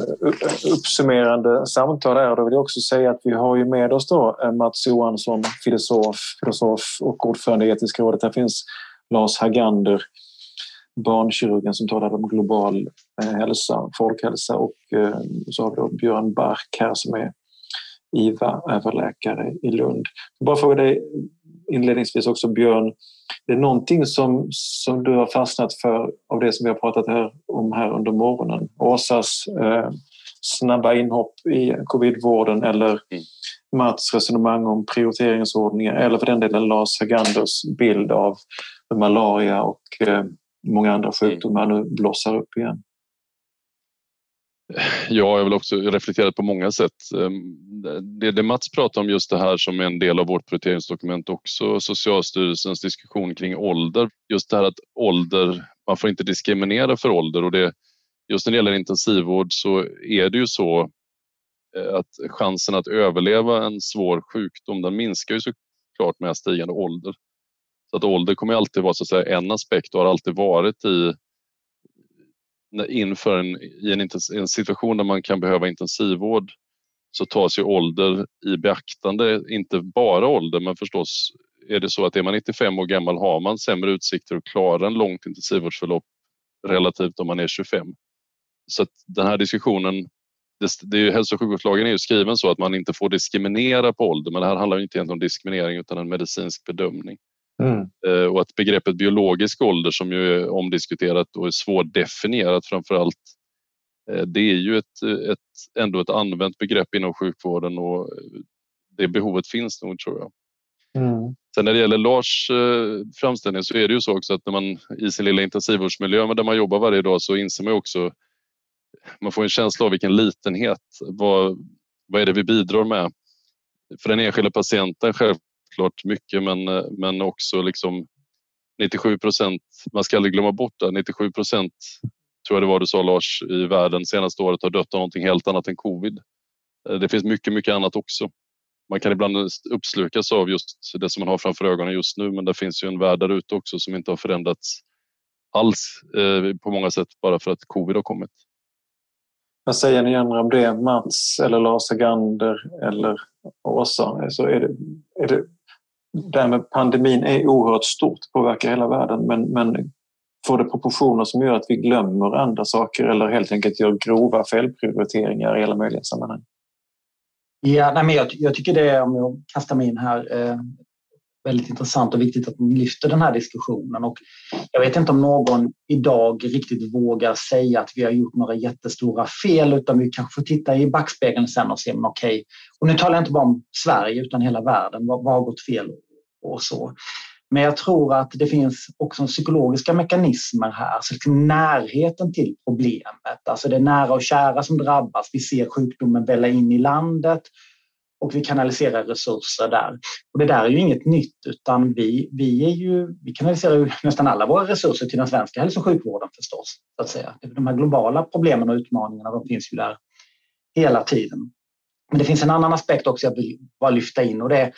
uppsummerande 0.72 1.66
samtal 1.66 2.16
här. 2.16 2.36
Då 2.36 2.44
vill 2.44 2.52
jag 2.52 2.62
också 2.62 2.80
säga 2.80 3.10
att 3.10 3.20
vi 3.24 3.32
har 3.32 3.56
ju 3.56 3.64
med 3.64 3.92
oss 3.92 4.08
då 4.08 4.38
eh, 4.42 4.52
Mats 4.52 4.86
Johansson, 4.86 5.42
filosof, 5.64 6.16
filosof 6.40 6.80
och 7.00 7.28
ordförande 7.28 7.66
i 7.66 7.70
Etiska 7.70 8.02
rådet. 8.02 8.22
Här 8.22 8.30
finns 8.30 8.64
Lars 9.10 9.38
Hagander, 9.38 10.02
barnkirurgen 10.96 11.74
som 11.74 11.88
talar 11.88 12.14
om 12.14 12.28
global 12.28 12.88
uh, 13.24 13.38
hälsa, 13.38 13.90
folkhälsa 13.98 14.56
och 14.56 14.74
uh, 14.96 15.16
så 15.50 15.62
har 15.62 15.88
vi 15.90 15.96
Björn 15.96 16.34
Bark 16.34 16.68
här 16.80 16.92
som 16.94 17.14
är 17.14 17.32
IVA-överläkare 18.16 19.52
i 19.62 19.70
Lund. 19.70 20.06
Jag 20.38 20.46
bara 20.46 20.56
fråga 20.56 20.74
dig 20.74 21.02
inledningsvis 21.72 22.26
också 22.26 22.48
Björn, 22.48 22.92
det 23.46 23.52
är 23.52 23.56
någonting 23.56 24.06
som, 24.06 24.46
som 24.50 25.04
du 25.04 25.10
har 25.10 25.26
fastnat 25.26 25.74
för 25.82 26.10
av 26.28 26.40
det 26.40 26.52
som 26.52 26.64
vi 26.64 26.70
har 26.70 26.78
pratat 26.78 27.06
här, 27.06 27.32
om 27.46 27.72
här 27.72 27.90
under 27.90 28.12
morgonen. 28.12 28.68
Åsas 28.78 29.44
eh, 29.60 29.90
snabba 30.40 30.94
inhopp 30.94 31.34
i 31.54 31.72
covidvården 31.84 32.64
eller 32.64 32.88
mm. 32.88 33.24
Mats 33.76 34.14
resonemang 34.14 34.66
om 34.66 34.86
prioriteringsordningar 34.94 35.94
eller 35.94 36.18
för 36.18 36.26
den 36.26 36.40
delen 36.40 36.68
Lars 36.68 37.00
Haganders 37.00 37.62
bild 37.78 38.12
av 38.12 38.36
malaria 38.94 39.62
och 39.62 39.82
eh, 40.00 40.24
många 40.64 40.92
andra 40.92 41.12
sjukdomar 41.12 41.66
nu 41.66 41.84
blossar 41.84 42.36
upp 42.36 42.56
igen. 42.56 42.82
Ja, 45.08 45.38
jag 45.38 45.44
väl 45.44 45.52
också 45.52 45.76
reflekterat 45.76 46.34
på 46.34 46.42
många 46.42 46.70
sätt. 46.70 46.92
Ehm, 47.16 47.42
det, 48.18 48.32
det 48.32 48.42
Mats 48.42 48.70
pratar 48.70 49.00
om 49.00 49.08
just 49.08 49.30
det 49.30 49.38
här 49.38 49.56
som 49.56 49.80
är 49.80 49.84
en 49.84 49.98
del 49.98 50.18
av 50.18 50.26
vårt 50.26 50.46
prioriteringsdokument 50.46 51.28
också 51.28 51.80
Socialstyrelsens 51.80 52.80
diskussion 52.80 53.34
kring 53.34 53.56
ålder. 53.56 54.10
Just 54.28 54.50
det 54.50 54.56
här 54.56 54.64
att 54.64 54.78
ålder, 54.94 55.64
man 55.86 55.96
får 55.96 56.10
inte 56.10 56.24
diskriminera 56.24 56.96
för 56.96 57.08
ålder 57.10 57.44
och 57.44 57.52
det, 57.52 57.72
just 58.28 58.46
när 58.46 58.50
det 58.50 58.56
gäller 58.56 58.72
intensivvård 58.72 59.46
så 59.50 59.78
är 60.08 60.30
det 60.30 60.38
ju 60.38 60.46
så 60.46 60.90
eh, 61.76 61.94
att 61.94 62.30
chansen 62.30 62.74
att 62.74 62.86
överleva 62.86 63.66
en 63.66 63.80
svår 63.80 64.22
sjukdom 64.32 64.82
den 64.82 64.96
minskar 64.96 65.34
ju 65.34 65.40
såklart 65.40 66.20
med 66.20 66.36
stigande 66.36 66.72
ålder. 66.72 67.14
Att 67.94 68.04
ålder 68.04 68.34
kommer 68.34 68.54
alltid 68.54 68.82
vara 68.82 68.94
så 68.94 69.04
att 69.04 69.08
säga, 69.08 69.38
en 69.38 69.50
aspekt 69.50 69.94
och 69.94 70.00
har 70.00 70.10
alltid 70.10 70.36
varit 70.36 70.84
i 70.84 71.14
inför 72.88 73.38
en, 73.38 73.62
i 73.62 73.92
en, 73.92 74.08
en 74.36 74.48
situation 74.48 74.96
där 74.96 75.04
man 75.04 75.22
kan 75.22 75.40
behöva 75.40 75.68
intensivvård 75.68 76.52
så 77.10 77.26
tas 77.26 77.58
ju 77.58 77.62
ålder 77.62 78.26
i 78.46 78.56
beaktande, 78.56 79.42
inte 79.48 79.80
bara 79.80 80.26
ålder 80.26 80.60
men 80.60 80.76
förstås 80.76 81.32
är 81.68 81.80
det 81.80 81.90
så 81.90 82.06
att 82.06 82.16
är 82.16 82.22
man 82.22 82.34
95 82.34 82.78
år 82.78 82.86
gammal 82.86 83.18
har 83.18 83.40
man 83.40 83.58
sämre 83.58 83.90
utsikter 83.90 84.36
att 84.36 84.44
klara 84.44 84.86
en 84.86 84.94
långt 84.94 85.26
intensivvårdsförlopp 85.26 86.04
relativt 86.68 87.18
om 87.20 87.26
man 87.26 87.40
är 87.40 87.48
25. 87.48 87.86
Så 88.66 88.82
att 88.82 88.88
den 89.06 89.26
här 89.26 89.38
diskussionen, 89.38 89.94
det, 90.60 90.68
det 90.82 90.98
är 90.98 91.12
hälso 91.12 91.34
och 91.34 91.40
sjukvårdslagen 91.40 91.86
är 91.86 91.90
ju 91.90 91.98
skriven 91.98 92.36
så 92.36 92.50
att 92.50 92.58
man 92.58 92.74
inte 92.74 92.92
får 92.92 93.08
diskriminera 93.08 93.92
på 93.92 94.08
ålder 94.08 94.30
men 94.32 94.42
det 94.42 94.48
här 94.48 94.56
handlar 94.56 94.80
inte 94.80 95.00
om 95.00 95.18
diskriminering 95.18 95.78
utan 95.78 95.98
en 95.98 96.08
medicinsk 96.08 96.64
bedömning. 96.64 97.18
Mm. 97.62 97.90
Eh, 98.06 98.26
och 98.32 98.40
att 98.40 98.54
begreppet 98.54 98.96
biologisk 98.96 99.62
ålder 99.62 99.90
som 99.90 100.12
ju 100.12 100.34
är 100.34 100.48
omdiskuterat 100.48 101.36
och 101.36 101.46
är 101.46 101.50
svårdefinierat 101.50 102.66
framför 102.66 102.94
allt 102.94 103.20
eh, 104.10 104.22
det 104.22 104.40
är 104.40 104.54
ju 104.54 104.78
ett, 104.78 105.02
ett, 105.30 105.78
ändå 105.78 106.00
ett 106.00 106.10
använt 106.10 106.58
begrepp 106.58 106.94
inom 106.94 107.14
sjukvården 107.14 107.78
och 107.78 108.10
det 108.96 109.08
behovet 109.08 109.46
finns 109.46 109.82
nog 109.82 109.98
tror 109.98 110.18
jag. 110.18 110.32
Mm. 111.02 111.34
Sen 111.54 111.64
när 111.64 111.72
det 111.72 111.78
gäller 111.78 111.98
Lars 111.98 112.50
eh, 112.50 113.06
framställning 113.16 113.62
så 113.62 113.76
är 113.76 113.88
det 113.88 113.94
ju 113.94 114.00
så 114.00 114.16
också 114.16 114.34
att 114.34 114.46
när 114.46 114.52
man 114.52 114.78
i 114.98 115.10
sin 115.10 115.24
lilla 115.24 115.42
intensivvårdsmiljö 115.42 116.34
där 116.34 116.44
man 116.44 116.56
jobbar 116.56 116.78
varje 116.78 117.02
dag 117.02 117.22
så 117.22 117.36
inser 117.36 117.64
man 117.64 117.72
också 117.72 118.10
man 119.20 119.32
får 119.32 119.42
en 119.42 119.48
känsla 119.48 119.84
av 119.84 119.90
vilken 119.90 120.16
litenhet. 120.16 120.80
Vad, 121.00 121.58
vad 122.06 122.22
är 122.22 122.26
det 122.26 122.32
vi 122.32 122.44
bidrar 122.44 122.84
med? 122.84 123.12
För 124.02 124.08
den 124.08 124.20
enskilda 124.20 124.50
patienten 124.50 125.12
själv, 125.12 125.34
självklart 125.74 126.04
mycket 126.04 126.42
men, 126.42 126.64
men 126.98 127.22
också 127.22 127.62
liksom 127.62 128.06
97 128.82 129.18
procent, 129.18 129.62
man 129.92 130.04
ska 130.04 130.16
aldrig 130.16 130.32
glömma 130.32 130.52
bort 130.52 130.74
det, 130.76 130.90
97 130.90 131.32
procent 131.32 131.72
tror 132.48 132.56
jag 132.56 132.62
det 132.62 132.66
var 132.66 132.80
du 132.80 132.86
sa 132.86 133.02
Lars 133.02 133.42
i 133.50 133.66
världen 133.66 134.06
senaste 134.06 134.42
året 134.42 134.62
har 134.62 134.70
dött 134.70 134.94
av 134.94 134.98
någonting 134.98 135.26
helt 135.26 135.48
annat 135.48 135.68
än 135.68 135.76
covid. 135.76 136.18
Eh, 136.88 136.98
det 136.98 137.08
finns 137.08 137.24
mycket, 137.24 137.52
mycket 137.52 137.74
annat 137.74 137.96
också. 137.96 138.30
Man 138.90 139.00
kan 139.00 139.12
ibland 139.12 139.36
uppslukas 139.70 140.32
av 140.32 140.50
just 140.50 140.78
det 141.00 141.10
som 141.10 141.20
man 141.20 141.28
har 141.28 141.38
framför 141.38 141.64
ögonen 141.64 141.94
just 141.94 142.16
nu 142.16 142.32
men 142.32 142.44
det 142.44 142.54
finns 142.54 142.84
ju 142.84 142.88
en 142.88 142.98
värld 142.98 143.20
där 143.20 143.28
ute 143.28 143.54
också 143.54 143.78
som 143.78 143.94
inte 143.94 144.10
har 144.10 144.16
förändrats 144.16 144.80
alls 145.52 146.00
eh, 146.16 146.56
på 146.56 146.70
många 146.70 146.90
sätt 146.90 147.08
bara 147.22 147.38
för 147.38 147.50
att 147.50 147.64
covid 147.66 147.96
har 147.96 148.02
kommit. 148.02 148.30
Vad 149.64 149.76
säger 149.76 150.02
ni 150.02 150.14
andra 150.14 150.40
om 150.40 150.50
det? 150.50 150.74
Mats 150.74 151.38
eller 151.40 151.60
Lars 151.60 151.90
Agander 151.90 152.56
eller 152.82 153.16
Åsa? 153.62 154.04
Alltså 154.04 154.42
är 154.42 154.60
det, 154.60 154.68
är 155.22 155.28
det 155.28 155.44
det 156.14 156.40
här 156.40 156.48
med 156.48 156.70
pandemin 156.70 157.24
är 157.24 157.46
oerhört 157.46 157.84
stort, 157.84 158.18
påverkar 158.32 158.70
hela 158.70 158.88
världen 158.88 159.26
men, 159.26 159.42
men 159.42 159.92
får 160.46 160.58
det 160.58 160.64
proportioner 160.64 161.24
som 161.24 161.42
gör 161.42 161.54
att 161.54 161.66
vi 161.68 161.76
glömmer 161.76 162.36
andra 162.36 162.64
saker 162.64 163.04
eller 163.04 163.28
helt 163.28 163.52
enkelt 163.52 163.80
gör 163.80 163.98
grova 164.06 164.44
felprioriteringar 164.44 165.58
i 165.58 165.64
alla 165.64 165.76
möjliga 165.76 166.02
sammanhang? 166.02 166.44
Ja, 167.60 167.92
nej, 167.94 168.04
men 168.04 168.14
jag, 168.14 168.26
jag 168.32 168.54
tycker 168.54 168.74
det 168.74 168.90
är, 168.90 169.02
om 169.02 169.16
jag 169.16 169.42
kastar 169.54 169.76
mig 169.76 169.88
in 169.88 169.98
här, 169.98 170.40
eh, 170.40 170.56
väldigt 171.44 171.70
intressant 171.70 172.14
och 172.14 172.20
viktigt 172.20 172.48
att 172.48 172.58
ni 172.58 172.76
lyfter 172.76 173.08
den 173.08 173.22
här 173.22 173.32
diskussionen. 173.32 174.04
Och 174.04 174.16
jag 174.72 174.80
vet 174.80 174.96
inte 174.96 175.12
om 175.12 175.20
någon 175.20 175.72
idag 175.88 176.44
riktigt 176.44 176.94
vågar 176.94 177.34
säga 177.34 177.80
att 177.80 177.90
vi 177.94 178.04
har 178.04 178.10
gjort 178.10 178.34
några 178.34 178.54
jättestora 178.54 179.26
fel 179.46 179.72
utan 179.72 179.98
vi 179.98 180.10
kanske 180.10 180.40
får 180.40 180.46
titta 180.46 180.76
i 180.76 180.86
backspegeln 180.86 181.48
sen 181.48 181.70
och 181.70 181.80
se, 181.80 181.94
men 181.94 182.04
okej. 182.04 182.28
Okay. 182.28 182.44
Och 182.80 182.86
nu 182.86 182.94
talar 182.94 183.14
jag 183.14 183.22
inte 183.22 183.32
bara 183.32 183.44
om 183.44 183.62
Sverige 183.84 184.22
utan 184.22 184.40
hela 184.40 184.60
världen. 184.60 185.06
Vad, 185.06 185.24
vad 185.24 185.34
har 185.34 185.40
gått 185.40 185.60
fel 185.60 185.90
och 186.44 186.62
så? 186.62 186.94
Men 187.50 187.62
jag 187.62 187.76
tror 187.76 188.14
att 188.14 188.30
det 188.34 188.46
finns 188.46 188.86
också 188.96 189.26
psykologiska 189.26 189.92
mekanismer 189.92 190.70
här, 190.70 190.98
så 191.02 191.14
liksom 191.14 191.46
närheten 191.46 192.32
till 192.32 192.56
problemet. 192.66 193.48
Alltså 193.48 193.68
det 193.68 193.76
är 193.76 193.80
nära 193.80 194.12
och 194.12 194.22
kära 194.22 194.62
som 194.62 194.78
drabbas. 194.78 195.30
Vi 195.32 195.40
ser 195.40 195.68
sjukdomen 195.68 196.24
välla 196.24 196.48
in 196.48 196.72
i 196.72 196.78
landet 196.78 197.42
och 198.20 198.34
vi 198.34 198.40
kanaliserar 198.40 199.04
resurser 199.04 199.68
där. 199.68 199.98
Och 200.32 200.38
det 200.38 200.46
där 200.46 200.64
är 200.64 200.68
ju 200.68 200.78
inget 200.78 201.06
nytt 201.06 201.46
utan 201.46 201.92
vi, 201.92 202.28
vi, 202.32 202.64
är 202.64 202.68
ju, 202.68 203.06
vi 203.22 203.32
kanaliserar 203.32 203.76
ju 203.76 203.90
nästan 204.02 204.26
alla 204.26 204.46
våra 204.46 204.68
resurser 204.68 205.06
till 205.06 205.18
den 205.18 205.28
svenska 205.28 205.60
hälso 205.60 205.80
och 205.80 205.84
sjukvården 205.84 206.28
förstås. 206.36 206.76
Så 206.96 207.02
att 207.02 207.08
säga. 207.08 207.34
De 207.54 207.66
här 207.66 207.74
globala 207.74 208.22
problemen 208.22 208.70
och 208.70 208.74
utmaningarna 208.74 209.30
de 209.30 209.48
finns 209.48 209.72
ju 209.72 209.76
där 209.76 209.96
hela 210.74 211.02
tiden. 211.02 211.38
Men 212.10 212.18
det 212.18 212.24
finns 212.24 212.42
en 212.42 212.50
annan 212.50 212.72
aspekt 212.72 213.06
också 213.06 213.26
jag 213.26 213.34
vill 213.34 213.58
bara 213.80 213.90
lyfta 213.90 214.22
in 214.22 214.42
och 214.42 214.48
det 214.48 214.58
är 214.58 214.72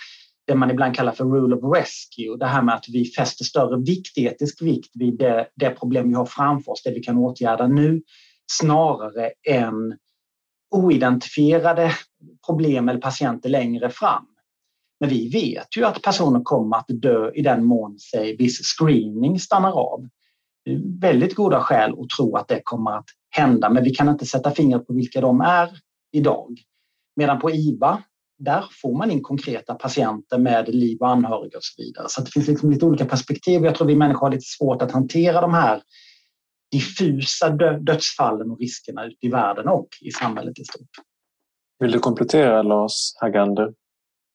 det 0.46 0.54
man 0.54 0.70
ibland 0.70 0.96
kallar 0.96 1.12
för 1.12 1.24
rule 1.24 1.56
of 1.56 1.76
rescue. 1.76 2.37
Det 2.37 2.46
här 2.46 2.62
med 2.62 2.74
att 2.74 2.88
vi 2.88 3.04
fäster 3.04 3.44
större 3.44 3.80
vikt, 3.80 4.18
etisk 4.18 4.62
vikt 4.62 4.90
vid 4.94 5.18
det, 5.18 5.48
det 5.54 5.70
problem 5.70 6.09
vi 6.09 6.14
har 6.14 6.26
framför 6.26 6.72
oss, 6.72 6.82
det 6.82 6.90
vi 6.90 7.02
kan 7.02 7.18
åtgärda 7.18 7.66
nu 7.66 8.02
snarare 8.52 9.32
än 9.48 9.98
oidentifierade 10.70 11.92
problem 12.46 12.88
eller 12.88 13.00
patienter 13.00 13.48
längre 13.48 13.90
fram. 13.90 14.26
Men 15.00 15.09
vi 15.09 15.28
vet 15.28 15.76
ju 15.76 15.85
att 15.85 16.02
personer 16.02 16.40
kommer 16.44 16.76
att 16.76 16.87
dö 16.88 17.30
i 17.35 17.42
den 17.42 17.64
mån 17.64 17.98
sig 17.98 18.37
viss 18.37 18.59
screening 18.59 19.40
stannar 19.40 19.72
av. 19.72 20.09
Det 20.64 20.72
är 20.72 21.00
väldigt 21.00 21.35
goda 21.35 21.61
skäl 21.61 21.92
att 21.92 22.09
tro 22.09 22.37
att 22.37 22.48
det 22.48 22.61
kommer 22.64 22.90
att 22.90 23.04
hända, 23.30 23.70
men 23.70 23.85
vi 23.85 23.90
kan 23.90 24.09
inte 24.09 24.26
sätta 24.26 24.50
fingret 24.50 24.87
på 24.87 24.94
vilka 24.94 25.20
de 25.20 25.40
är 25.40 25.70
idag. 26.12 26.59
Medan 27.16 27.40
på 27.40 27.50
IVA, 27.50 28.02
där 28.38 28.64
får 28.83 28.99
man 28.99 29.11
in 29.11 29.22
konkreta 29.22 29.75
patienter 29.75 30.38
med 30.38 30.75
liv 30.75 30.99
och 31.01 31.09
anhöriga 31.09 31.57
och 31.57 31.64
så 31.64 31.83
vidare. 31.83 32.07
Så 32.09 32.20
det 32.20 32.31
finns 32.31 32.49
liksom 32.49 32.70
lite 32.70 32.85
olika 32.85 33.05
perspektiv. 33.05 33.64
Jag 33.64 33.75
tror 33.75 33.87
vi 33.87 33.96
människor 33.96 34.20
har 34.20 34.31
lite 34.31 34.46
svårt 34.59 34.83
att 34.83 34.92
hantera 34.92 35.40
de 35.40 35.55
här 35.55 35.83
diffusa 36.72 37.51
dödsfallen 37.81 38.51
och 38.51 38.59
riskerna 38.61 39.07
ute 39.07 39.27
i 39.27 39.29
världen 39.29 39.68
och 39.68 39.88
i 40.01 40.11
samhället 40.11 40.59
i 40.59 40.64
stort. 40.64 40.90
Vill 41.79 41.92
du 41.92 41.99
komplettera 41.99 42.62
Lars 42.62 43.12
Hagander? 43.20 43.72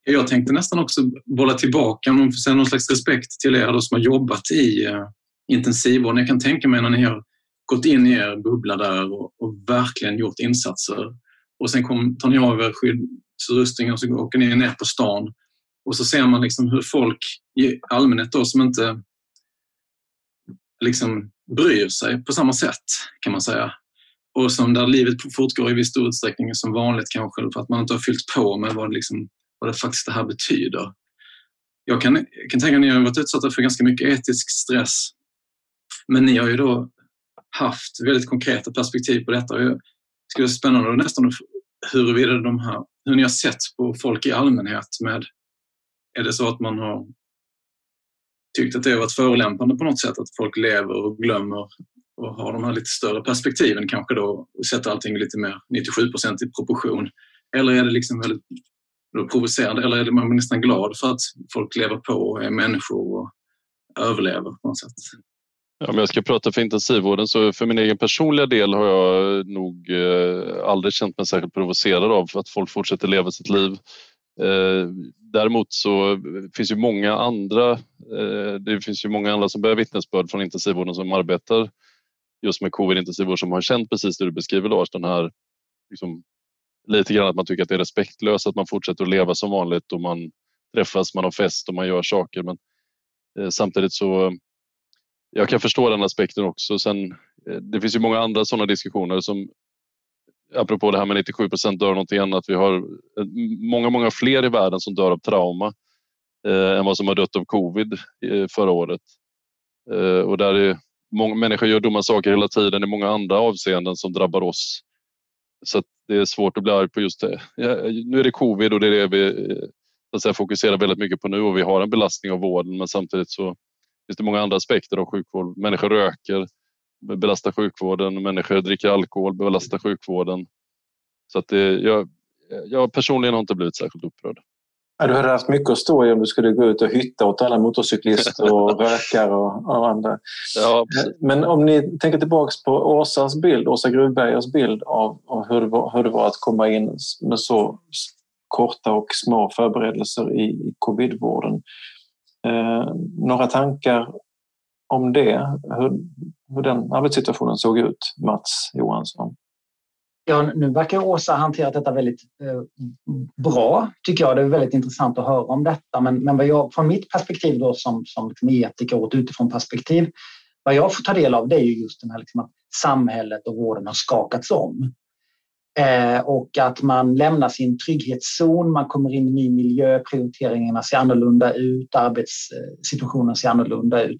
Jag 0.03 0.27
tänkte 0.27 0.53
nästan 0.53 0.79
också 0.79 1.01
bolla 1.25 1.53
tillbaka 1.53 2.11
någon, 2.11 2.31
någon 2.55 2.65
slags 2.65 2.89
respekt 2.89 3.31
till 3.39 3.55
er 3.55 3.79
som 3.79 3.95
har 3.95 3.99
jobbat 3.99 4.51
i 4.51 4.87
uh, 4.87 5.07
intensivvården. 5.47 6.17
Jag 6.17 6.27
kan 6.27 6.39
tänka 6.39 6.67
mig 6.67 6.81
när 6.81 6.89
ni 6.89 7.03
har 7.03 7.23
gått 7.65 7.85
in 7.85 8.07
i 8.07 8.11
er 8.11 8.43
bubbla 8.43 8.77
där 8.77 9.13
och, 9.13 9.31
och 9.39 9.55
verkligen 9.67 10.17
gjort 10.17 10.39
insatser. 10.39 11.15
Och 11.59 11.69
sen 11.69 11.83
kom, 11.83 12.17
tar 12.17 12.29
ni 12.29 12.37
av 12.37 12.59
er 12.59 12.71
skyddsrustningen 12.73 13.21
och 13.49 13.99
så 13.99 14.07
åker 14.15 14.39
ni 14.39 14.55
ner 14.55 14.75
på 14.79 14.85
stan 14.85 15.33
och 15.85 15.95
så 15.95 16.05
ser 16.05 16.27
man 16.27 16.41
liksom 16.41 16.69
hur 16.69 16.81
folk 16.81 17.17
i 17.59 17.79
allmänhet 17.89 18.31
då 18.31 18.45
som 18.45 18.61
inte 18.61 19.01
liksom 20.83 21.31
bryr 21.55 21.89
sig 21.89 22.23
på 22.23 22.33
samma 22.33 22.53
sätt 22.53 22.83
kan 23.19 23.31
man 23.31 23.41
säga. 23.41 23.73
Och 24.33 24.51
som 24.51 24.73
där 24.73 24.87
livet 24.87 25.15
fortgår 25.35 25.71
i 25.71 25.73
viss 25.73 25.97
utsträckning 25.97 26.55
som 26.55 26.71
vanligt 26.73 27.09
kanske 27.09 27.41
för 27.53 27.59
att 27.59 27.69
man 27.69 27.81
inte 27.81 27.93
har 27.93 27.99
fyllt 27.99 28.25
på 28.35 28.57
med 28.57 28.73
vad, 28.73 28.93
liksom, 28.93 29.29
vad 29.59 29.69
det 29.69 29.73
faktiskt 29.73 30.05
det 30.05 30.11
här 30.11 30.23
betyder. 30.23 30.93
Jag 31.85 32.01
kan, 32.01 32.15
jag 32.15 32.51
kan 32.51 32.59
tänka 32.59 32.75
att 32.75 32.81
ni 32.81 32.89
har 32.89 33.01
varit 33.01 33.17
utsatta 33.17 33.51
för 33.51 33.61
ganska 33.61 33.83
mycket 33.83 34.07
etisk 34.19 34.49
stress. 34.49 35.09
Men 36.07 36.25
ni 36.25 36.37
har 36.37 36.47
ju 36.47 36.57
då 36.57 36.89
haft 37.49 38.01
väldigt 38.05 38.29
konkreta 38.29 38.71
perspektiv 38.71 39.25
på 39.25 39.31
detta. 39.31 39.57
Det 39.57 39.79
skulle 40.27 40.45
vara 40.45 40.53
spännande 40.53 41.03
nästan 41.03 41.31
huruvida 41.91 42.37
de 42.37 42.59
här, 42.59 42.79
hur 43.05 43.15
ni 43.15 43.21
har 43.21 43.29
sett 43.29 43.57
på 43.77 43.95
folk 44.01 44.25
i 44.25 44.31
allmänhet 44.31 44.87
med 45.03 45.23
är 46.19 46.23
det 46.23 46.33
så 46.33 46.47
att 46.47 46.59
man 46.59 46.77
har 46.77 47.07
tyckt 48.57 48.75
att 48.75 48.83
det 48.83 48.91
har 48.91 48.99
varit 48.99 49.11
förolämpande 49.11 49.75
på 49.75 49.83
något 49.83 50.01
sätt 50.01 50.19
att 50.19 50.35
folk 50.37 50.57
lever 50.57 51.05
och 51.05 51.17
glömmer 51.17 51.67
och 52.17 52.35
har 52.35 52.53
de 52.53 52.63
här 52.63 52.73
lite 52.73 52.85
större 52.85 53.23
perspektiven 53.23 53.87
kanske 53.87 54.15
då 54.15 54.47
och 54.57 54.65
sätter 54.65 54.91
allting 54.91 55.17
lite 55.17 55.37
mer 55.37 55.55
97 55.69 56.01
i 56.01 56.51
proportion? 56.57 57.09
Eller 57.57 57.73
är 57.73 57.83
det 57.83 57.91
liksom 57.91 58.19
väldigt 58.19 58.43
provocerande 59.31 59.83
eller 59.83 59.97
är 59.97 60.11
man 60.11 60.35
nästan 60.35 60.61
glad 60.61 60.97
för 60.97 61.11
att 61.11 61.19
folk 61.53 61.75
lever 61.75 61.97
på 61.97 62.13
och 62.13 62.43
är 62.43 62.51
människor 62.51 63.19
och 63.19 63.31
överlever 63.99 64.51
på 64.51 64.67
något 64.67 64.79
sätt? 64.79 65.21
Om 65.87 65.97
jag 65.97 66.09
ska 66.09 66.21
prata 66.21 66.51
för 66.51 66.61
intensivvården 66.61 67.27
så 67.27 67.53
för 67.53 67.65
min 67.65 67.77
egen 67.77 67.97
personliga 67.97 68.45
del 68.45 68.73
har 68.73 68.85
jag 68.85 69.47
nog 69.47 69.89
eh, 69.89 70.63
aldrig 70.63 70.93
känt 70.93 71.17
mig 71.17 71.27
särskilt 71.27 71.53
provocerad 71.53 72.03
av 72.03 72.27
att 72.33 72.49
folk 72.49 72.69
fortsätter 72.69 73.07
leva 73.07 73.31
sitt 73.31 73.49
liv. 73.49 73.71
Eh, 74.41 74.87
däremot 75.33 75.67
så 75.69 76.19
finns 76.55 76.71
ju 76.71 76.75
många 76.75 77.13
andra, 77.13 77.71
eh, 78.17 78.53
det 78.59 78.81
finns 78.81 79.05
ju 79.05 79.09
många 79.09 79.33
andra 79.33 79.49
som 79.49 79.61
bär 79.61 79.75
vittnesbörd 79.75 80.31
från 80.31 80.41
intensivvården 80.41 80.95
som 80.95 81.13
arbetar 81.13 81.69
just 82.41 82.61
med 82.61 82.71
covid-intensivvård 82.71 83.39
som 83.39 83.51
har 83.51 83.61
känt 83.61 83.89
precis 83.89 84.17
det 84.17 84.25
du 84.25 84.31
beskriver 84.31 84.69
Lars, 84.69 84.89
den 84.89 85.03
här 85.03 85.31
liksom, 85.89 86.23
lite 86.87 87.13
grann 87.13 87.27
att 87.27 87.35
man 87.35 87.45
tycker 87.45 87.63
att 87.63 87.69
det 87.69 87.75
är 87.75 87.79
respektlöst 87.79 88.47
att 88.47 88.55
man 88.55 88.67
fortsätter 88.67 89.03
att 89.03 89.09
leva 89.09 89.35
som 89.35 89.51
vanligt 89.51 89.91
och 89.91 90.01
man 90.01 90.31
träffas, 90.73 91.13
man 91.15 91.23
har 91.23 91.31
fest 91.31 91.69
och 91.69 91.75
man 91.75 91.87
gör 91.87 92.03
saker. 92.03 92.43
Men 92.43 92.57
samtidigt 93.51 93.93
så 93.93 94.37
jag 95.31 95.49
kan 95.49 95.59
förstå 95.59 95.89
den 95.89 96.03
aspekten 96.03 96.43
också. 96.43 96.79
Sen, 96.79 97.11
eh, 97.49 97.55
det 97.61 97.81
finns 97.81 97.95
ju 97.95 97.99
många 97.99 98.19
andra 98.19 98.45
sådana 98.45 98.65
diskussioner 98.65 99.19
som 99.19 99.49
apropå 100.55 100.91
det 100.91 100.97
här 100.97 101.05
med 101.05 101.15
97 101.15 101.49
procent 101.49 101.79
dör 101.79 101.89
någonting 101.89 102.17
annat. 102.17 102.43
Vi 102.47 102.53
har 102.53 102.75
eh, 102.75 103.25
många, 103.71 103.89
många 103.89 104.11
fler 104.11 104.45
i 104.45 104.49
världen 104.49 104.79
som 104.79 104.95
dör 104.95 105.11
av 105.11 105.17
trauma 105.17 105.73
eh, 106.47 106.77
än 106.77 106.85
vad 106.85 106.97
som 106.97 107.07
har 107.07 107.15
dött 107.15 107.35
av 107.35 107.45
covid 107.45 107.93
eh, 108.25 108.45
förra 108.55 108.71
året. 108.71 109.01
Eh, 109.91 110.21
och 110.21 110.37
där 110.37 110.53
är 110.53 110.77
många 111.11 111.35
människor 111.35 111.67
gör 111.67 111.79
dumma 111.79 112.03
saker 112.03 112.29
hela 112.29 112.47
tiden 112.47 112.83
i 112.83 112.87
många 112.87 113.09
andra 113.09 113.39
avseenden 113.39 113.95
som 113.95 114.13
drabbar 114.13 114.41
oss. 114.41 114.81
Så 115.65 115.83
det 116.07 116.15
är 116.15 116.25
svårt 116.25 116.57
att 116.57 116.63
bli 116.63 116.73
arg 116.73 116.89
på 116.89 117.01
just 117.01 117.21
det. 117.21 117.41
Ja, 117.55 117.75
nu 118.05 118.19
är 118.19 118.23
det 118.23 118.31
covid 118.31 118.73
och 118.73 118.79
det 118.79 118.87
är 118.87 118.91
det 118.91 119.07
vi 119.07 119.51
eh, 119.51 119.57
så 120.09 120.15
att 120.15 120.21
säga, 120.21 120.33
fokuserar 120.33 120.77
väldigt 120.77 120.99
mycket 120.99 121.21
på 121.21 121.27
nu 121.27 121.41
och 121.41 121.57
vi 121.57 121.61
har 121.61 121.81
en 121.81 121.89
belastning 121.89 122.31
av 122.31 122.39
vården 122.39 122.77
men 122.77 122.87
samtidigt 122.87 123.29
så 123.29 123.55
finns 124.11 124.17
det 124.17 124.23
många 124.23 124.41
andra 124.41 124.57
aspekter 124.57 124.97
av 124.97 125.05
sjukvård. 125.05 125.57
Människor 125.57 125.89
röker, 125.89 126.47
belastar 127.01 127.51
sjukvården, 127.51 128.23
människor 128.23 128.61
dricker 128.61 128.89
alkohol, 128.89 129.33
belastar 129.33 129.79
sjukvården. 129.79 130.45
Så 131.27 131.39
att 131.39 131.47
det, 131.47 131.79
jag, 131.79 132.09
jag 132.65 132.93
personligen 132.93 133.33
har 133.33 133.39
inte 133.39 133.55
blivit 133.55 133.75
särskilt 133.75 134.03
upprörd. 134.03 134.37
Ja, 134.97 135.07
du 135.07 135.13
hade 135.13 135.29
haft 135.29 135.49
mycket 135.49 135.69
att 135.69 135.77
stå 135.77 136.05
i 136.05 136.11
om 136.11 136.19
du 136.19 136.25
skulle 136.25 136.51
gå 136.51 136.65
ut 136.65 136.81
och 136.81 136.89
hytta 136.89 137.25
åt 137.25 137.41
alla 137.41 137.59
motorcyklister 137.59 138.53
och 138.53 138.79
rökare 138.81 139.35
och, 139.35 139.69
och 139.69 139.89
andra. 139.89 140.19
Ja, 140.55 140.85
Men 141.19 141.43
om 141.43 141.65
ni 141.65 141.97
tänker 141.97 142.19
tillbaka 142.19 142.51
på 142.65 142.71
Åsas 142.71 143.41
bild, 143.41 143.67
Åsa 143.67 143.89
Gruvbergers 143.89 144.51
bild 144.51 144.83
av, 144.83 145.21
av 145.25 145.49
hur, 145.49 145.61
det 145.61 145.67
var, 145.67 145.91
hur 145.93 146.03
det 146.03 146.09
var 146.09 146.27
att 146.27 146.37
komma 146.39 146.69
in 146.69 146.97
med 147.21 147.39
så 147.39 147.79
korta 148.47 148.91
och 148.91 149.07
små 149.25 149.49
förberedelser 149.55 150.39
i, 150.39 150.43
i 150.43 150.73
covidvården. 150.79 151.61
Eh, 152.47 152.93
några 153.17 153.47
tankar 153.47 154.07
om 154.87 155.13
det? 155.13 155.59
Hur, 155.63 155.91
hur 156.55 156.61
den 156.61 156.93
arbetssituationen 156.93 157.57
såg 157.57 157.79
ut, 157.79 158.13
Mats 158.25 158.71
Johansson? 158.73 159.35
Ja, 160.25 160.41
nu 160.41 160.69
verkar 160.69 161.05
Åsa 161.05 161.31
ha 161.31 161.39
hanterat 161.39 161.73
detta 161.73 161.91
väldigt 161.91 162.21
eh, 162.43 162.61
bra, 163.43 163.91
tycker 164.07 164.23
jag. 164.23 164.35
Det 164.35 164.41
är 164.41 164.47
väldigt 164.47 164.73
intressant 164.73 165.17
att 165.17 165.25
höra 165.25 165.43
om 165.43 165.63
detta. 165.63 166.01
Men, 166.01 166.23
men 166.23 166.37
vad 166.37 166.47
jag, 166.47 166.73
från 166.73 166.87
mitt 166.87 167.09
perspektiv 167.09 167.59
då, 167.59 167.73
som, 167.73 168.03
som 168.05 168.29
liksom 168.29 168.49
etiker 168.49 169.03
och 169.03 169.11
utifrån 169.13 169.49
perspektiv, 169.49 170.11
vad 170.63 170.75
jag 170.75 170.95
får 170.95 171.03
ta 171.03 171.13
del 171.13 171.33
av 171.33 171.47
det 171.47 171.55
är 171.55 171.81
just 171.81 172.01
den 172.01 172.11
här 172.11 172.19
liksom 172.19 172.41
att 172.41 172.51
samhället 172.81 173.47
och 173.47 173.55
vården 173.55 173.87
har 173.87 173.93
skakats 173.93 174.51
om. 174.51 174.93
Eh, 175.79 176.19
och 176.19 176.57
att 176.57 176.81
man 176.81 177.15
lämnar 177.15 177.49
sin 177.49 177.77
trygghetszon, 177.77 178.71
man 178.71 178.87
kommer 178.87 179.13
in 179.13 179.27
i 179.27 179.31
ny 179.31 179.49
miljö, 179.49 179.99
prioriteringarna 179.99 180.83
ser 180.83 180.97
annorlunda 180.97 181.53
ut, 181.53 181.95
arbetssituationen 181.95 183.35
ser 183.35 183.49
annorlunda 183.49 184.03
ut. 184.03 184.17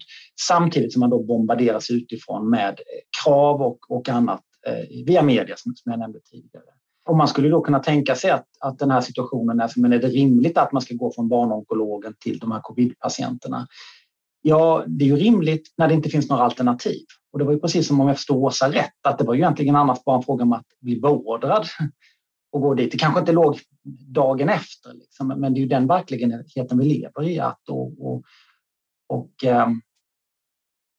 Samtidigt 0.48 0.92
som 0.92 1.00
man 1.00 1.10
då 1.10 1.22
bombarderas 1.22 1.90
utifrån 1.90 2.50
med 2.50 2.80
krav 3.24 3.62
och, 3.62 3.78
och 3.88 4.08
annat 4.08 4.40
eh, 4.66 5.04
via 5.06 5.22
media 5.22 5.54
som 5.56 5.74
jag 5.84 5.98
nämnde 5.98 6.20
tidigare. 6.20 6.64
Och 7.04 7.16
man 7.16 7.28
skulle 7.28 7.48
då 7.48 7.60
kunna 7.60 7.78
tänka 7.78 8.14
sig 8.14 8.30
att, 8.30 8.46
att 8.60 8.78
den 8.78 8.90
här 8.90 9.00
situationen 9.00 9.60
är, 9.60 9.70
men 9.76 9.92
är 9.92 9.98
det 9.98 10.08
rimligt 10.08 10.58
att 10.58 10.72
man 10.72 10.82
ska 10.82 10.94
gå 10.94 11.12
från 11.14 11.28
barnonkologen 11.28 12.14
till 12.20 12.38
de 12.38 12.52
här 12.52 12.60
covidpatienterna? 12.62 13.66
Ja, 14.42 14.84
det 14.86 15.04
är 15.04 15.08
ju 15.08 15.16
rimligt 15.16 15.74
när 15.76 15.88
det 15.88 15.94
inte 15.94 16.08
finns 16.08 16.28
några 16.28 16.42
alternativ. 16.42 17.04
Och 17.32 17.38
det 17.38 17.44
var 17.44 17.52
ju 17.52 17.58
precis 17.58 17.88
som 17.88 18.00
om 18.00 18.08
jag 18.08 18.16
förstod 18.16 18.44
Åsa 18.44 18.72
rätt, 18.72 19.06
att 19.08 19.18
det 19.18 19.24
var 19.24 19.34
ju 19.34 19.40
egentligen 19.40 19.76
annars 19.76 20.04
bara 20.04 20.16
en 20.16 20.22
fråga 20.22 20.42
om 20.42 20.52
att 20.52 20.66
bli 20.80 21.00
beordrad 21.00 21.66
och 22.52 22.60
gå 22.60 22.74
dit. 22.74 22.92
Det 22.92 22.98
kanske 22.98 23.20
inte 23.20 23.32
låg 23.32 23.58
dagen 24.08 24.48
efter, 24.48 24.92
liksom, 24.92 25.28
men 25.28 25.54
det 25.54 25.58
är 25.58 25.62
ju 25.62 25.68
den 25.68 25.86
verkligheten 25.86 26.78
vi 26.78 26.84
lever 26.84 27.28
i. 27.28 27.40
Att, 27.40 27.68
och, 27.68 28.06
och, 28.06 28.22
och 29.08 29.44
eh, 29.44 29.68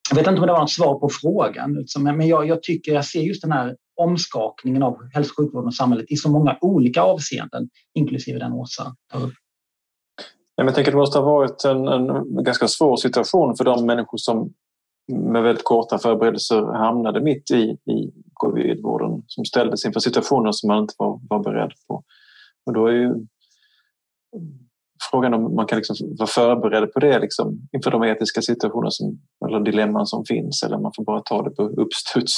jag 0.09 0.15
vet 0.15 0.27
inte 0.27 0.41
om 0.41 0.47
det 0.47 0.53
var 0.53 0.59
något 0.59 0.71
svar 0.71 0.99
på 0.99 1.09
frågan, 1.21 1.73
liksom, 1.73 2.03
men 2.03 2.27
jag, 2.27 2.47
jag, 2.47 2.63
tycker 2.63 2.93
jag 2.93 3.05
ser 3.05 3.21
just 3.21 3.41
den 3.41 3.51
här 3.51 3.75
omskakningen 3.95 4.83
av 4.83 4.97
hälso 5.13 5.31
och 5.31 5.37
sjukvården 5.37 5.67
och 5.67 5.75
samhället 5.75 6.05
i 6.09 6.15
så 6.15 6.29
många 6.29 6.57
olika 6.61 7.01
avseenden, 7.01 7.69
inklusive 7.93 8.39
den 8.39 8.53
Åsa 8.53 8.95
tar 9.11 9.23
upp. 9.23 9.33
Jag 10.55 10.75
tänker 10.75 10.91
att 10.91 10.93
det 10.93 10.97
måste 10.97 11.19
ha 11.19 11.25
varit 11.25 11.65
en, 11.65 11.87
en 11.87 12.43
ganska 12.43 12.67
svår 12.67 12.97
situation 12.97 13.55
för 13.55 13.63
de 13.63 13.85
människor 13.85 14.17
som 14.17 14.53
med 15.07 15.43
väldigt 15.43 15.63
korta 15.63 15.97
förberedelser 15.97 16.61
hamnade 16.61 17.21
mitt 17.21 17.51
i, 17.51 17.77
i 17.91 18.11
covidvården 18.33 19.23
som 19.27 19.45
ställdes 19.45 19.85
inför 19.85 19.99
situationer 19.99 20.51
som 20.51 20.67
man 20.67 20.81
inte 20.81 20.93
var, 20.97 21.19
var 21.29 21.43
beredd 21.43 21.71
på. 21.87 22.03
Och 22.65 22.73
då 22.73 22.87
är 22.87 22.91
ju 22.91 23.13
frågan 25.11 25.33
om 25.33 25.55
man 25.55 25.65
kan 25.65 25.77
liksom 25.77 25.95
vara 26.19 26.27
förberedd 26.27 26.93
på 26.93 26.99
det 26.99 27.19
liksom, 27.19 27.67
inför 27.71 27.91
de 27.91 28.03
etiska 28.03 28.41
situationer 28.41 28.89
som, 28.89 29.19
eller 29.47 29.59
dilemman 29.59 30.05
som 30.05 30.25
finns 30.25 30.63
eller 30.63 30.77
man 30.77 30.91
får 30.95 31.03
bara 31.03 31.21
ta 31.21 31.43
det 31.43 31.49
på 31.49 31.63
uppstuds. 31.63 32.33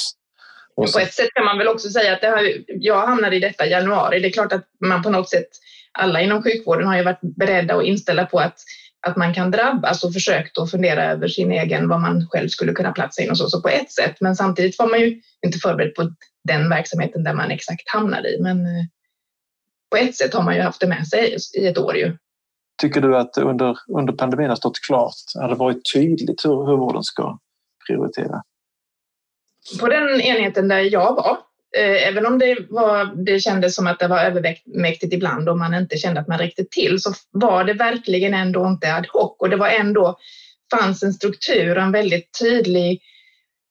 På 0.76 0.82
ett 0.82 1.14
sätt 1.14 1.34
kan 1.34 1.44
man 1.44 1.58
väl 1.58 1.68
också 1.68 1.88
säga 1.88 2.12
att 2.12 2.20
det 2.20 2.28
har, 2.28 2.42
jag 2.66 3.06
hamnade 3.06 3.36
i 3.36 3.40
detta 3.40 3.66
i 3.66 3.70
januari. 3.70 4.20
Det 4.20 4.28
är 4.28 4.32
klart 4.32 4.52
att 4.52 4.64
man 4.80 5.02
på 5.02 5.10
något 5.10 5.28
sätt, 5.28 5.48
alla 5.92 6.20
inom 6.20 6.42
sjukvården 6.42 6.86
har 6.86 6.96
ju 6.96 7.04
varit 7.04 7.20
beredda 7.20 7.76
och 7.76 7.82
inställda 7.82 8.26
på 8.26 8.38
att 8.38 8.54
att 9.06 9.16
man 9.16 9.34
kan 9.34 9.50
drabbas 9.50 10.04
och 10.04 10.12
försökt 10.12 10.58
att 10.58 10.70
fundera 10.70 11.04
över 11.04 11.28
sin 11.28 11.52
egen, 11.52 11.88
vad 11.88 12.00
man 12.00 12.26
själv 12.30 12.48
skulle 12.48 12.72
kunna 12.72 12.92
platsa 12.92 13.22
in 13.22 13.30
och 13.30 13.38
så, 13.38 13.48
så 13.48 13.62
på 13.62 13.68
ett 13.68 13.92
sätt. 13.92 14.16
Men 14.20 14.36
samtidigt 14.36 14.78
var 14.78 14.90
man 14.90 15.00
ju 15.00 15.20
inte 15.46 15.58
förberedd 15.58 15.94
på 15.94 16.10
den 16.44 16.68
verksamheten 16.68 17.24
där 17.24 17.34
man 17.34 17.50
exakt 17.50 17.90
hamnade 17.90 18.28
i. 18.28 18.42
Men 18.42 18.66
eh, 18.66 18.84
på 19.90 19.96
ett 19.96 20.16
sätt 20.16 20.34
har 20.34 20.42
man 20.42 20.56
ju 20.56 20.62
haft 20.62 20.80
det 20.80 20.86
med 20.86 21.08
sig 21.08 21.36
i 21.58 21.66
ett 21.66 21.78
år 21.78 21.96
ju. 21.96 22.16
Tycker 22.80 23.00
du 23.00 23.16
att 23.16 23.38
under, 23.38 23.78
under 23.88 24.12
pandemin 24.12 24.48
har 24.48 24.56
stått 24.56 24.80
klart, 24.86 25.14
har 25.34 25.48
det 25.48 25.54
varit 25.54 25.92
tydligt 25.94 26.44
hur, 26.44 26.66
hur 26.66 26.76
vården 26.76 27.02
ska 27.02 27.38
prioritera? 27.86 28.42
På 29.80 29.88
den 29.88 30.20
enheten 30.20 30.68
där 30.68 30.78
jag 30.78 31.14
var 31.14 31.38
Eh, 31.76 32.08
även 32.08 32.26
om 32.26 32.38
det, 32.38 32.56
var, 32.68 33.24
det 33.24 33.40
kändes 33.40 33.74
som 33.74 33.86
att 33.86 33.98
det 33.98 34.08
var 34.08 34.18
övermäktigt 34.18 35.12
ibland 35.12 35.48
och 35.48 35.58
man 35.58 35.74
inte 35.74 35.96
kände 35.96 36.20
att 36.20 36.28
man 36.28 36.38
räckte 36.38 36.64
till 36.70 37.00
så 37.00 37.12
var 37.30 37.64
det 37.64 37.72
verkligen 37.72 38.34
ändå 38.34 38.66
inte 38.66 38.94
ad 38.94 39.08
hoc 39.12 39.36
och 39.38 39.50
det 39.50 39.56
var 39.56 39.68
ändå 39.68 40.18
fanns 40.70 41.02
en 41.02 41.12
struktur, 41.12 41.76
och 41.76 41.82
en 41.82 41.92
väldigt 41.92 42.38
tydlig 42.40 43.00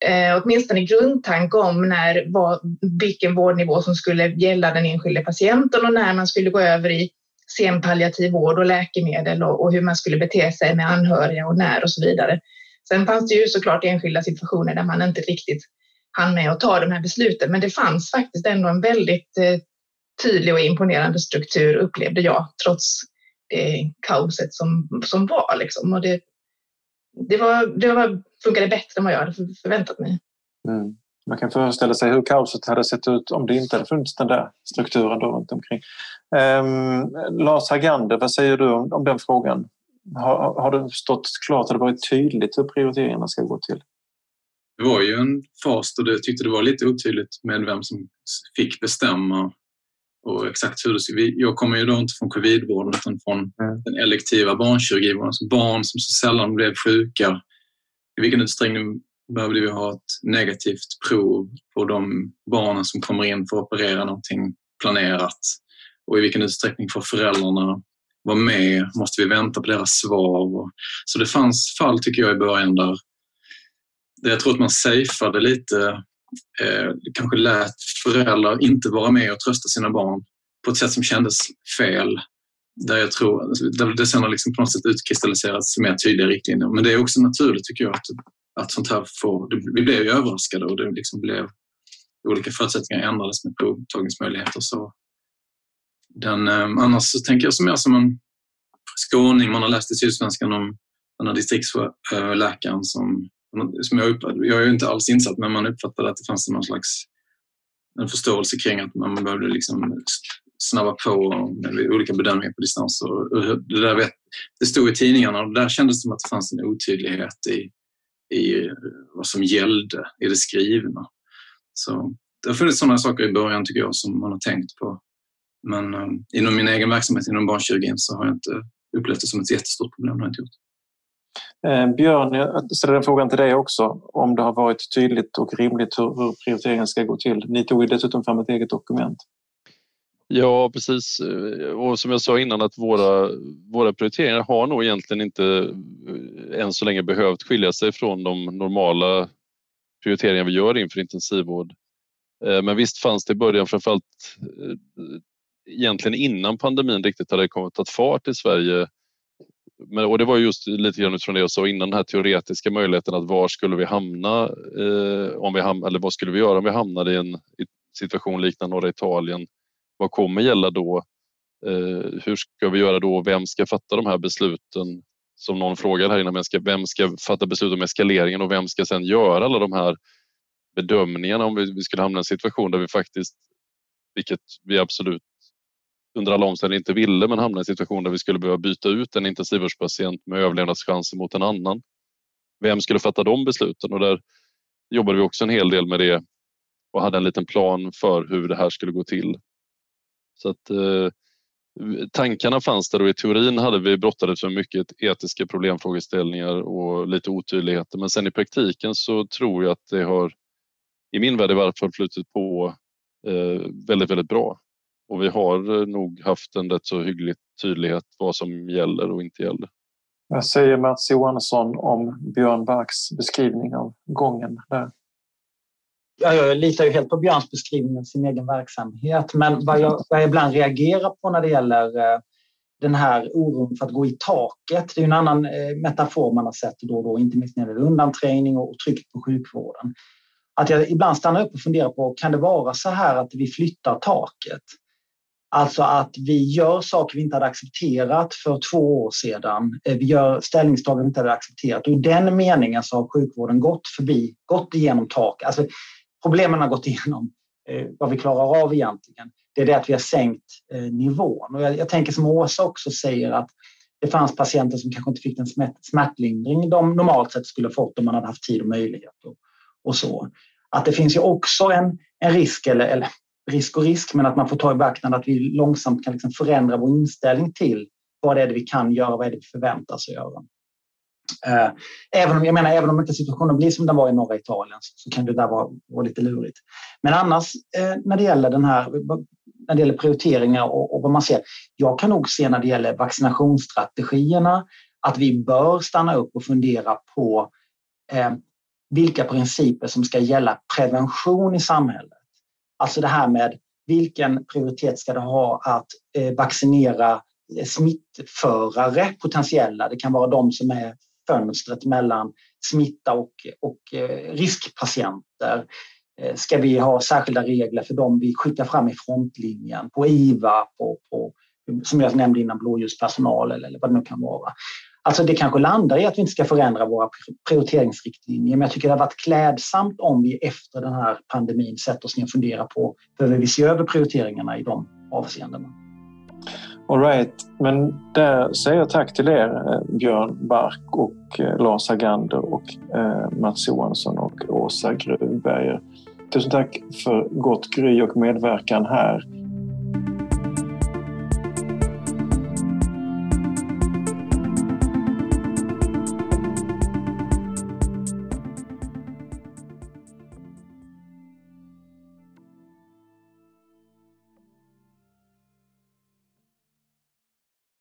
eh, 0.06 0.42
åtminstone 0.44 0.84
grundtanke 0.84 1.58
om 1.58 1.90
när, 1.90 2.32
var, 2.34 2.60
vilken 3.00 3.36
vårdnivå 3.36 3.82
som 3.82 3.96
skulle 3.96 4.28
gälla 4.28 4.74
den 4.74 4.86
enskilde 4.86 5.22
patienten 5.22 5.86
och 5.86 5.94
när 5.94 6.14
man 6.14 6.28
skulle 6.28 6.50
gå 6.50 6.60
över 6.60 6.90
i 6.90 7.10
sen 7.58 7.82
palliativ 7.82 8.32
vård 8.32 8.60
och 8.60 8.66
läkemedel 8.66 9.44
och, 9.44 9.64
och, 9.64 9.74
hur 9.74 9.82
man 9.82 9.96
skulle 9.96 10.18
bete 10.18 10.52
sig 10.52 10.76
med 10.76 10.92
anhöriga 10.92 11.48
och 11.48 11.58
när 11.58 11.84
och 11.84 11.92
så 11.92 12.06
vidare. 12.06 12.40
Sen 12.90 13.06
fanns 13.06 13.30
det 13.30 13.36
ju 13.36 13.48
såklart 13.48 13.84
enskilda 13.84 14.22
situationer 14.22 14.76
där 14.76 14.84
man 14.84 15.02
inte 15.02 15.22
riktigt 15.22 15.64
hann 16.18 16.34
med 16.34 16.52
att 16.52 16.60
ta 16.60 16.80
de 16.80 16.92
här 16.92 17.02
besluten, 17.02 17.52
men 17.52 17.62
det 17.62 17.70
fanns 17.70 18.12
faktiskt 18.12 18.48
ändå 18.48 18.70
en 18.70 18.82
väldigt 18.82 19.38
eh, 19.38 19.60
tydlig 20.24 20.54
och 20.54 20.60
imponerande 20.60 21.20
struktur 21.20 21.76
upplevde 21.76 22.22
jag, 22.22 22.48
trots 22.66 23.02
det 23.50 23.92
kaoset 24.08 24.54
som, 24.54 24.90
som 25.06 25.26
var. 25.26 25.56
Liksom. 25.58 25.94
Och 25.94 26.02
det, 26.02 26.20
det, 27.30 27.38
var, 27.38 27.80
det 27.80 27.94
var, 27.94 28.24
funkade 28.44 28.68
bättre 28.68 28.98
än 28.98 29.04
vad 29.04 29.14
jag 29.14 29.20
hade 29.20 29.34
förväntat 29.34 30.00
mig. 30.00 30.20
Mm. 30.68 30.98
Man 31.28 31.38
kan 31.38 31.52
föreställa 31.52 31.94
sig 31.94 32.12
hur 32.12 32.22
kaoset 32.22 32.66
hade 32.66 32.84
sett 32.84 33.08
ut 33.08 33.32
om 33.32 33.46
det 33.46 33.56
inte 33.56 33.76
hade 33.76 33.88
funnits 33.88 34.16
den 34.16 34.28
där 34.28 34.52
strukturen 34.74 35.20
då 35.20 35.32
runt 35.32 35.52
omkring. 35.52 35.82
Um, 36.36 37.40
Lars 37.40 37.70
Hagander, 37.70 38.18
vad 38.18 38.32
säger 38.32 38.58
du 38.58 38.72
om, 38.72 38.94
om 38.94 39.04
den 39.04 39.20
frågan? 39.20 39.68
Har, 40.16 40.62
har 40.62 40.72
det 40.72 40.90
stått 40.90 41.28
klart, 41.48 41.70
har 41.70 41.76
det 41.76 41.80
varit 41.80 42.10
tydligt 42.10 42.58
hur 42.58 42.64
prioriteringarna 42.64 43.28
ska 43.28 43.42
gå 43.42 43.60
till? 43.68 43.84
Det 44.78 44.84
var 44.84 45.02
ju 45.02 45.14
en 45.14 45.44
fas 45.64 45.94
då 45.96 46.12
jag 46.12 46.24
tyckte 46.24 46.44
det 46.44 46.50
var 46.50 46.64
lite 46.64 46.86
otydligt 46.86 47.44
med 47.44 47.66
vem 47.66 47.84
som 47.84 48.08
fick 48.56 48.80
bestämma 48.80 49.52
och 50.26 50.48
exakt 50.48 50.86
hur 50.86 50.94
det 50.94 51.00
ska 51.00 51.14
Jag 51.18 51.56
kommer 51.56 51.78
ju 51.78 51.86
då 51.86 51.94
inte 51.94 52.14
från 52.20 52.30
covidvården 52.30 52.94
utan 53.00 53.20
från 53.24 53.38
mm. 53.38 53.82
den 53.86 53.96
elektiva 53.96 54.56
barnkirurgivården. 54.56 55.28
Alltså 55.28 55.48
barn 55.48 55.84
som 55.84 56.00
så 56.00 56.28
sällan 56.28 56.56
blev 56.56 56.74
sjuka. 56.86 57.42
I 58.18 58.22
vilken 58.22 58.42
utsträckning 58.42 59.02
behövde 59.36 59.62
vi 59.62 59.72
ha 59.72 59.94
ett 59.94 60.12
negativt 60.24 60.88
prov 61.10 61.50
på 61.74 61.86
de 61.86 62.32
barnen 62.52 62.86
som 62.86 63.02
kommer 63.02 63.24
in 63.24 63.46
för 63.50 63.58
att 63.58 63.64
operera 63.64 64.06
någonting 64.06 64.56
planerat? 64.82 65.40
Och 66.08 66.18
i 66.18 66.22
vilken 66.22 66.42
utsträckning 66.42 66.90
får 66.90 67.02
föräldrarna 67.02 67.82
vara 68.24 68.38
med? 68.38 68.90
Måste 68.96 69.22
vi 69.22 69.28
vänta 69.28 69.62
på 69.62 69.68
deras 69.68 69.90
svar? 69.90 70.72
Så 71.06 71.20
det 71.20 71.26
fanns 71.26 71.76
fall, 71.80 72.00
tycker 72.00 72.22
jag, 72.22 72.36
i 72.36 72.40
början 72.40 72.76
där 72.76 72.98
jag 74.22 74.40
tror 74.40 74.54
att 74.54 74.60
man 74.60 74.70
safeade 74.70 75.40
lite 75.40 76.04
eh, 76.62 76.92
kanske 77.14 77.38
lät 77.38 77.76
föräldrar 78.04 78.64
inte 78.64 78.90
vara 78.90 79.12
med 79.12 79.32
och 79.32 79.40
trösta 79.40 79.70
sina 79.70 79.90
barn 79.90 80.24
på 80.66 80.72
ett 80.72 80.78
sätt 80.78 80.92
som 80.92 81.04
kändes 81.04 81.38
fel. 81.78 82.20
Där 82.88 82.98
jag 82.98 83.12
tror, 83.12 83.44
alltså, 83.44 83.70
där 83.70 83.94
det 83.94 84.08
sen 84.08 84.24
har 84.24 84.30
liksom 84.30 84.54
på 84.54 84.62
något 84.62 84.72
sätt 84.72 84.86
utkristalliserats 84.86 85.78
mer 85.78 85.96
tydliga 85.96 86.28
riktlinjer. 86.28 86.76
Men 86.76 86.84
det 86.84 86.94
är 86.94 87.02
också 87.02 87.22
naturligt 87.22 87.64
tycker 87.64 87.84
jag 87.84 87.96
att, 87.96 88.06
att 88.62 88.72
sånt 88.72 88.90
här 88.90 89.06
får... 89.22 89.50
Vi 89.76 89.82
blev 89.82 90.04
ju 90.04 90.10
överraskade 90.10 90.66
och 90.66 90.78
det 90.78 90.92
liksom 90.92 91.22
blev 91.22 91.48
olika 92.28 92.52
förutsättningar 92.52 93.10
ändrades 93.10 93.46
med 93.46 93.58
provtagningsmöjligheter. 93.58 94.60
Så 94.60 94.94
den, 96.16 96.48
eh, 96.48 96.64
annars 96.64 97.04
så 97.04 97.20
tänker 97.20 97.46
jag 97.46 97.54
som 97.54 97.66
mer 97.66 97.76
som 97.76 97.96
en 97.96 98.20
skåning. 98.96 99.52
Man 99.52 99.62
har 99.62 99.70
läst 99.70 99.92
i 99.92 99.96
Sydsvenskan 99.96 100.54
om 100.54 100.78
den 101.18 101.28
här 101.28 101.34
distriktsläkaren 101.36 102.84
som 102.84 103.30
som 103.82 103.98
jag, 103.98 104.10
uppfattade, 104.10 104.48
jag 104.48 104.64
är 104.64 104.70
inte 104.70 104.88
alls 104.88 105.10
insatt, 105.10 105.38
men 105.38 105.52
man 105.52 105.68
uppfattade 105.68 106.10
att 106.10 106.18
det 106.18 106.28
fanns 106.28 106.50
någon 106.50 106.64
slags 106.64 107.04
en 108.02 108.08
förståelse 108.08 108.58
kring 108.58 108.80
att 108.80 108.96
man 108.96 109.24
behövde 109.24 109.48
liksom 109.48 110.04
snabba 110.58 110.96
på 111.06 111.48
med 111.64 111.90
olika 111.90 112.14
bedömningar 112.14 112.54
på 112.54 112.62
distans. 112.62 113.02
Och 113.02 113.42
det, 113.70 113.82
där 113.82 113.96
vet, 113.96 114.12
det 114.60 114.66
stod 114.66 114.90
i 114.90 114.96
tidningarna 114.96 115.40
och 115.40 115.54
där 115.54 115.70
kändes 115.70 115.98
det 115.98 116.02
som 116.02 116.12
att 116.12 116.20
det 116.24 116.30
fanns 116.30 116.54
en 116.54 116.66
otydlighet 116.66 117.48
i, 117.50 117.72
i 118.36 118.66
eh, 118.66 118.72
vad 119.16 119.28
som 119.28 119.44
gällde 119.44 120.06
i 120.20 120.28
det 120.28 120.36
skrivna. 120.36 121.06
Så 121.74 122.14
det 122.44 122.50
har 122.50 122.56
funnits 122.56 122.80
sådana 122.80 122.98
saker 122.98 123.24
i 123.24 123.34
början 123.34 123.66
tycker 123.66 123.80
jag 123.80 123.96
som 123.96 124.20
man 124.20 124.32
har 124.32 124.40
tänkt 124.40 124.76
på. 124.76 125.02
Men 125.68 125.94
um, 125.94 126.26
inom 126.34 126.56
min 126.56 126.68
egen 126.68 126.90
verksamhet 126.90 127.28
inom 127.28 127.46
barnkirurgin 127.46 127.98
så 127.98 128.16
har 128.16 128.26
jag 128.26 128.36
inte 128.36 128.52
upplevt 128.98 129.22
det 129.22 129.28
som 129.28 129.42
ett 129.42 129.52
jättestort 129.52 129.96
problem. 129.96 130.18
Det 130.18 130.24
har 130.24 130.28
jag 130.28 130.32
inte 130.32 130.42
gjort. 130.42 130.65
Eh, 131.68 131.88
Björn, 131.88 132.34
jag 132.34 132.76
ställer 132.76 132.94
den 132.94 133.04
frågan 133.04 133.30
till 133.30 133.38
dig 133.38 133.56
också. 133.56 134.02
Om 134.14 134.36
det 134.36 134.42
har 134.42 134.54
varit 134.54 134.96
tydligt 134.96 135.38
och 135.38 135.60
rimligt 135.60 136.00
hur, 136.00 136.06
hur 136.06 136.36
prioriteringen 136.46 136.88
ska 136.88 137.04
gå 137.04 137.18
till. 137.18 137.46
Ni 137.48 137.64
tog 137.64 137.84
ju 137.84 137.88
dessutom 137.88 138.24
fram 138.24 138.40
ett 138.40 138.50
eget 138.50 138.70
dokument. 138.70 139.18
Ja, 140.28 140.70
precis. 140.70 141.20
Eh, 141.20 141.70
och 141.70 142.00
som 142.00 142.12
jag 142.12 142.22
sa 142.22 142.40
innan 142.40 142.62
att 142.62 142.78
våra, 142.78 143.30
våra 143.72 143.94
prioriteringar 143.94 144.44
har 144.44 144.68
nog 144.68 144.84
egentligen 144.84 145.22
inte 145.22 145.74
eh, 146.54 146.62
än 146.62 146.74
så 146.74 146.86
länge 146.86 147.04
behövt 147.04 147.44
skilja 147.44 147.74
sig 147.74 147.92
från 147.92 148.24
de 148.24 148.46
normala 148.46 149.30
prioriteringar 150.04 150.44
vi 150.44 150.52
gör 150.52 150.78
inför 150.78 151.00
intensivvård. 151.00 151.74
Eh, 152.46 152.62
men 152.62 152.78
visst 152.78 152.98
fanns 152.98 153.26
det 153.26 153.34
i 153.34 153.36
början 153.36 153.68
framförallt 153.68 154.04
egentligen 155.70 156.16
innan 156.16 156.58
pandemin 156.58 157.04
riktigt 157.04 157.32
hade 157.32 157.48
kommit 157.48 157.80
att 157.80 157.90
fart 157.90 158.28
i 158.28 158.34
Sverige 158.34 158.88
men, 159.78 160.06
och 160.06 160.18
det 160.18 160.26
var 160.26 160.38
just 160.38 160.68
lite 160.68 161.02
grann 161.02 161.14
utifrån 161.14 161.36
det 161.36 161.42
jag 161.42 161.52
sa 161.52 161.68
innan, 161.68 161.90
den 161.90 161.98
här 161.98 162.04
teoretiska 162.04 162.72
möjligheten 162.72 163.14
att 163.14 163.30
var 163.30 163.48
skulle 163.48 163.76
vi 163.76 163.86
hamna, 163.86 164.44
eh, 164.80 165.38
om 165.38 165.54
vi 165.54 165.62
ham 165.62 165.84
eller 165.84 166.00
vad 166.00 166.14
skulle 166.14 166.32
vi 166.32 166.40
göra 166.40 166.58
om 166.58 166.64
vi 166.64 166.70
hamnade 166.70 167.14
i 167.14 167.16
en 167.16 167.40
situation 167.98 168.42
liknande 168.42 168.76
norra 168.76 168.90
Italien? 168.90 169.48
Vad 169.98 170.12
kommer 170.12 170.42
gälla 170.42 170.70
då? 170.70 171.04
Eh, 171.66 172.22
hur 172.24 172.36
ska 172.36 172.70
vi 172.70 172.80
göra 172.80 173.00
då? 173.00 173.22
Vem 173.22 173.46
ska 173.46 173.66
fatta 173.66 173.96
de 173.96 174.06
här 174.06 174.18
besluten? 174.18 175.04
Som 175.36 175.60
någon 175.60 175.78
frågade 175.78 176.14
här 176.14 176.20
innan, 176.20 176.44
vem 176.62 176.88
ska, 176.88 177.16
fatta 177.28 177.46
beslut 177.46 177.74
om 177.74 177.82
eskaleringen 177.82 178.42
och 178.42 178.52
vem 178.52 178.68
ska 178.68 178.86
sedan 178.86 179.04
göra 179.04 179.46
alla 179.46 179.60
de 179.60 179.72
här 179.72 179.96
bedömningarna 180.76 181.46
om 181.46 181.56
vi, 181.56 181.74
vi 181.74 181.82
skulle 181.82 182.02
hamna 182.02 182.18
i 182.18 182.20
en 182.20 182.24
situation 182.24 182.72
där 182.72 182.80
vi 182.80 182.88
faktiskt, 182.88 183.36
vilket 184.16 184.40
vi 184.64 184.78
absolut 184.78 185.22
under 186.16 186.32
alla 186.32 186.46
omständigheter 186.46 186.92
inte 186.92 187.02
ville 187.02 187.28
men 187.28 187.40
hamnade 187.40 187.60
i 187.60 187.62
en 187.62 187.66
situation 187.66 188.04
där 188.04 188.12
vi 188.12 188.18
skulle 188.18 188.40
behöva 188.40 188.58
byta 188.58 188.90
ut 188.90 189.16
en 189.16 189.26
intensivvårdspatient 189.26 190.22
med 190.26 190.40
överlevnadschanser 190.40 191.18
mot 191.18 191.34
en 191.34 191.42
annan. 191.42 191.82
Vem 192.60 192.82
skulle 192.82 193.00
fatta 193.00 193.24
de 193.24 193.46
besluten? 193.46 193.94
Och 193.94 194.00
där 194.00 194.22
jobbade 194.90 195.18
vi 195.18 195.24
också 195.24 195.44
en 195.44 195.50
hel 195.50 195.70
del 195.70 195.88
med 195.88 196.00
det 196.00 196.24
och 196.94 197.02
hade 197.02 197.18
en 197.18 197.24
liten 197.24 197.46
plan 197.46 197.92
för 198.02 198.28
hur 198.30 198.48
det 198.48 198.56
här 198.56 198.70
skulle 198.70 198.92
gå 198.92 199.04
till. 199.04 199.36
Så 200.34 200.50
att 200.50 200.70
eh, 200.70 201.10
tankarna 202.12 202.62
fanns 202.62 202.90
där 202.90 203.02
och 203.02 203.10
i 203.10 203.14
teorin 203.14 203.58
hade 203.58 203.80
vi 203.80 203.98
brottades 203.98 204.44
med 204.44 204.54
mycket 204.54 204.88
etiska 204.98 205.46
problemfrågeställningar 205.46 206.62
och 206.62 207.08
lite 207.08 207.30
otydligheter. 207.30 207.98
Men 207.98 208.10
sen 208.10 208.28
i 208.28 208.32
praktiken 208.32 208.96
så 208.96 209.28
tror 209.28 209.64
jag 209.64 209.72
att 209.72 209.88
det 209.92 210.04
har, 210.04 210.34
i 211.12 211.20
min 211.20 211.38
värld 211.38 211.52
i 211.52 211.54
varje 211.54 211.74
fall, 211.80 211.92
flutit 211.94 212.34
på 212.34 212.76
eh, 213.28 213.62
väldigt, 213.88 214.10
väldigt 214.10 214.28
bra. 214.28 214.60
Och 215.08 215.22
vi 215.22 215.28
har 215.28 215.82
eh, 215.82 215.88
nog 215.88 216.22
haft 216.26 216.56
en 216.56 216.70
rätt 216.70 216.86
så 216.86 217.02
hygglig 217.02 217.36
tydlighet 217.62 218.04
vad 218.20 218.36
som 218.36 218.70
gäller 218.70 219.12
och 219.12 219.24
inte 219.24 219.44
gäller. 219.44 219.70
Vad 220.28 220.46
säger 220.46 220.78
Mats 220.78 221.12
Johansson 221.12 221.78
om 221.78 222.32
Björn 222.36 222.66
Barks 222.66 223.12
beskrivning 223.18 223.76
av 223.76 223.94
gången 224.06 224.58
där? 224.70 224.92
Ja, 226.22 226.34
jag 226.34 226.58
litar 226.58 226.86
ju 226.86 226.92
helt 226.92 227.10
på 227.10 227.18
Björns 227.18 227.52
beskrivning 227.52 227.98
av 227.98 228.04
sin 228.04 228.26
egen 228.26 228.46
verksamhet. 228.46 229.34
Men 229.34 229.66
vad 229.66 229.80
jag, 229.80 230.04
vad 230.10 230.22
jag 230.22 230.28
ibland 230.28 230.54
reagerar 230.54 231.10
på 231.10 231.30
när 231.30 231.42
det 231.42 231.50
gäller 231.50 231.98
eh, 231.98 232.20
den 232.82 232.96
här 232.96 233.30
oron 233.34 233.76
för 233.76 233.86
att 233.86 233.94
gå 233.94 234.06
i 234.06 234.18
taket. 234.20 234.96
Det 234.96 235.02
är 235.02 235.06
en 235.06 235.14
annan 235.14 235.46
eh, 235.46 235.76
metafor 235.82 236.34
man 236.34 236.46
har 236.46 236.52
sett 236.52 236.80
då 236.80 236.98
och 236.98 237.04
då, 237.04 237.20
inte 237.20 237.38
minst 237.38 237.58
när 237.58 237.66
det 237.66 237.72
gäller 237.72 237.86
undanträngning 237.86 238.58
och 238.58 238.76
tryck 238.86 239.12
på 239.12 239.22
sjukvården. 239.26 239.94
Att 240.54 240.70
jag 240.70 240.90
ibland 240.90 241.18
stannar 241.18 241.46
upp 241.46 241.54
och 241.54 241.60
funderar 241.60 241.90
på, 241.90 242.14
kan 242.18 242.32
det 242.32 242.38
vara 242.38 242.74
så 242.74 242.90
här 242.90 243.16
att 243.16 243.30
vi 243.34 243.48
flyttar 243.48 244.00
taket? 244.00 244.62
Alltså 245.56 245.84
att 245.84 246.16
vi 246.18 246.44
gör 246.44 246.82
saker 246.82 247.18
vi 247.18 247.24
inte 247.24 247.36
hade 247.36 247.46
accepterat 247.46 248.34
för 248.34 248.60
två 248.72 249.04
år 249.04 249.12
sedan. 249.12 249.80
Eh, 249.84 249.98
vi 249.98 250.06
gör 250.06 250.42
ställningstaganden 250.42 251.06
vi 251.06 251.08
inte 251.08 251.20
hade 251.20 251.32
accepterat 251.32 251.88
och 251.88 251.94
i 251.94 251.96
den 251.96 252.36
meningen 252.36 252.84
så 252.84 252.96
har 252.96 253.08
sjukvården 253.08 253.60
gått 253.60 253.88
förbi, 253.88 254.36
gått 254.46 254.74
igenom 254.74 255.08
tak. 255.10 255.44
Alltså 255.44 255.68
problemen 256.24 256.62
har 256.62 256.68
gått 256.68 256.88
igenom 256.88 257.32
eh, 257.70 257.86
vad 258.00 258.10
vi 258.10 258.18
klarar 258.18 258.64
av 258.64 258.74
egentligen. 258.74 259.32
Det 259.56 259.62
är 259.62 259.66
det 259.66 259.74
att 259.74 259.90
vi 259.90 259.94
har 259.94 260.00
sänkt 260.00 260.44
eh, 260.74 260.82
nivån. 260.82 261.56
Och 261.56 261.62
jag, 261.62 261.78
jag 261.78 261.90
tänker 261.90 262.12
som 262.12 262.26
Åsa 262.26 262.64
också 262.64 262.92
säger 262.92 263.32
att 263.32 263.50
det 264.02 264.08
fanns 264.08 264.36
patienter 264.36 264.78
som 264.78 264.92
kanske 264.92 265.12
inte 265.12 265.22
fick 265.22 265.38
den 265.38 265.72
smärtlindring 265.82 266.70
de 266.70 266.96
normalt 266.96 267.32
sett 267.32 267.46
skulle 267.46 267.70
fått 267.70 268.00
om 268.00 268.06
man 268.06 268.16
hade 268.16 268.28
haft 268.28 268.44
tid 268.44 268.62
och 268.62 268.68
möjlighet. 268.68 269.26
Och, 269.26 269.36
och 269.84 269.96
så. 269.96 270.30
Att 270.70 270.86
det 270.86 270.92
finns 270.92 271.16
ju 271.16 271.20
också 271.20 271.64
en, 271.64 271.98
en 272.20 272.34
risk, 272.34 272.68
eller, 272.68 272.86
eller 272.86 273.08
risk 273.52 273.78
och 273.78 273.84
risk, 273.84 274.14
men 274.14 274.26
att 274.26 274.36
man 274.36 274.50
får 274.50 274.56
ta 274.56 274.72
i 274.72 274.76
beaktande 274.76 275.18
att 275.18 275.28
vi 275.28 275.40
långsamt 275.40 276.04
kan 276.04 276.14
liksom 276.14 276.32
förändra 276.32 276.78
vår 276.78 276.90
inställning 276.90 277.54
till 277.54 277.88
vad 278.22 278.36
det 278.36 278.42
är 278.42 278.48
det 278.48 278.54
vi 278.54 278.62
kan 278.62 278.92
göra, 278.92 279.18
vad 279.18 279.28
är 279.28 279.32
det 279.32 279.38
vi 279.38 279.42
förväntar 279.52 279.96
oss 279.96 280.10
att 280.10 280.16
göra. 280.16 280.44
Eh, 281.46 281.72
även 282.16 282.38
om, 282.38 282.46
jag 282.46 282.54
menar, 282.54 282.72
även 282.72 282.90
om 282.90 283.00
inte 283.00 283.14
situationen 283.14 283.58
blir 283.58 283.72
som 283.72 283.86
den 283.86 283.96
var 283.96 284.10
i 284.10 284.14
norra 284.14 284.36
Italien 284.36 284.78
så 284.82 285.10
kan 285.10 285.26
det 285.26 285.34
där 285.34 285.48
vara, 285.48 285.68
vara 285.88 286.06
lite 286.06 286.22
lurigt. 286.22 286.58
Men 287.04 287.14
annars 287.14 287.52
eh, 287.78 287.96
när 288.06 288.18
det 288.18 288.24
gäller 288.24 288.50
den 288.50 288.66
här 288.66 288.92
när 289.68 289.76
det 289.76 289.80
gäller 289.80 289.98
prioriteringar 289.98 290.64
och, 290.64 290.96
och 290.96 291.02
vad 291.02 291.12
man 291.12 291.22
ser. 291.22 291.42
Jag 291.76 292.00
kan 292.00 292.10
nog 292.10 292.30
se 292.30 292.50
när 292.50 292.60
det 292.60 292.68
gäller 292.68 292.98
vaccinationsstrategierna 292.98 294.66
att 295.08 295.18
vi 295.18 295.44
bör 295.44 295.80
stanna 295.80 296.16
upp 296.16 296.30
och 296.34 296.44
fundera 296.44 296.98
på 297.16 297.50
eh, 298.12 298.34
vilka 298.90 299.24
principer 299.24 299.88
som 299.88 300.04
ska 300.04 300.20
gälla 300.20 300.60
prevention 300.78 301.56
i 301.56 301.60
samhället. 301.60 302.15
Alltså 302.86 303.02
det 303.02 303.08
här 303.08 303.28
med 303.28 303.58
vilken 303.88 304.46
prioritet 304.46 305.00
ska 305.00 305.14
det 305.14 305.20
ha 305.20 305.62
att 305.66 305.86
eh, 306.18 306.34
vaccinera 306.34 307.22
eh, 307.58 307.66
smittförare, 307.66 309.14
potentiella. 309.22 309.90
Det 309.90 309.96
kan 309.96 310.14
vara 310.14 310.28
de 310.28 310.52
som 310.52 310.72
är 310.72 310.96
fönstret 311.28 311.86
mellan 311.86 312.34
smitta 312.66 313.14
och, 313.14 313.32
och 313.62 314.00
eh, 314.00 314.34
riskpatienter. 314.34 315.66
Ska 316.36 316.58
vi 316.58 316.78
ha 316.78 317.02
särskilda 317.02 317.44
regler 317.44 317.84
för 317.84 317.94
dem 317.94 318.20
vi 318.20 318.34
skickar 318.36 318.66
fram 318.66 318.90
i 318.90 318.96
frontlinjen, 319.06 319.90
på 319.90 320.08
IVA, 320.08 320.66
på, 320.78 320.98
på 321.10 321.34
som 321.84 322.02
jag 322.02 322.16
nämnde 322.16 322.40
innan, 322.40 322.58
blåljuspersonal 322.58 323.52
eller 323.52 323.80
vad 323.82 323.92
det 323.92 323.98
nu 323.98 324.02
kan 324.02 324.22
vara. 324.22 324.54
Alltså 325.08 325.24
det 325.24 325.34
kanske 325.34 325.60
landar 325.60 325.98
i 325.98 326.06
att 326.06 326.18
vi 326.18 326.22
inte 326.22 326.32
ska 326.32 326.46
förändra 326.46 326.86
våra 326.86 327.10
prioriteringsriktlinjer, 327.50 328.58
men 328.58 328.66
jag 328.66 328.72
tycker 328.72 328.88
det 328.88 328.94
har 328.94 329.00
varit 329.00 329.18
klädsamt 329.18 330.00
om 330.00 330.22
vi 330.22 330.38
efter 330.38 330.82
den 330.82 330.94
här 330.94 331.18
pandemin 331.34 331.78
sätter 331.78 332.06
oss 332.06 332.18
ner 332.18 332.24
och 332.24 332.30
funderar 332.30 332.66
på, 332.66 332.96
behöver 333.20 333.38
vi 333.38 333.48
se 333.48 333.64
över 333.64 333.84
prioriteringarna 333.84 334.58
i 334.58 334.64
de 334.64 334.88
avseendena? 335.12 335.68
All 336.88 337.00
right. 337.00 337.34
men 337.60 337.94
där 338.14 338.54
säger 338.54 338.78
jag 338.78 338.90
tack 338.90 339.14
till 339.14 339.28
er 339.28 339.74
eh, 339.74 339.98
Björn 339.98 340.48
Bark 340.48 340.96
och 340.96 341.40
eh, 341.40 341.58
Lars 341.58 341.90
Agander 341.90 342.54
och 342.54 342.64
eh, 342.96 343.30
Mats 343.40 343.68
Johansson 343.68 344.18
och 344.18 344.42
Åsa 344.50 344.94
Gruvberger. 344.94 345.82
Tusen 346.34 346.52
tack 346.52 346.80
för 347.04 347.28
gott 347.32 347.70
gry 347.70 348.02
och 348.02 348.18
medverkan 348.18 348.86
här 348.86 349.45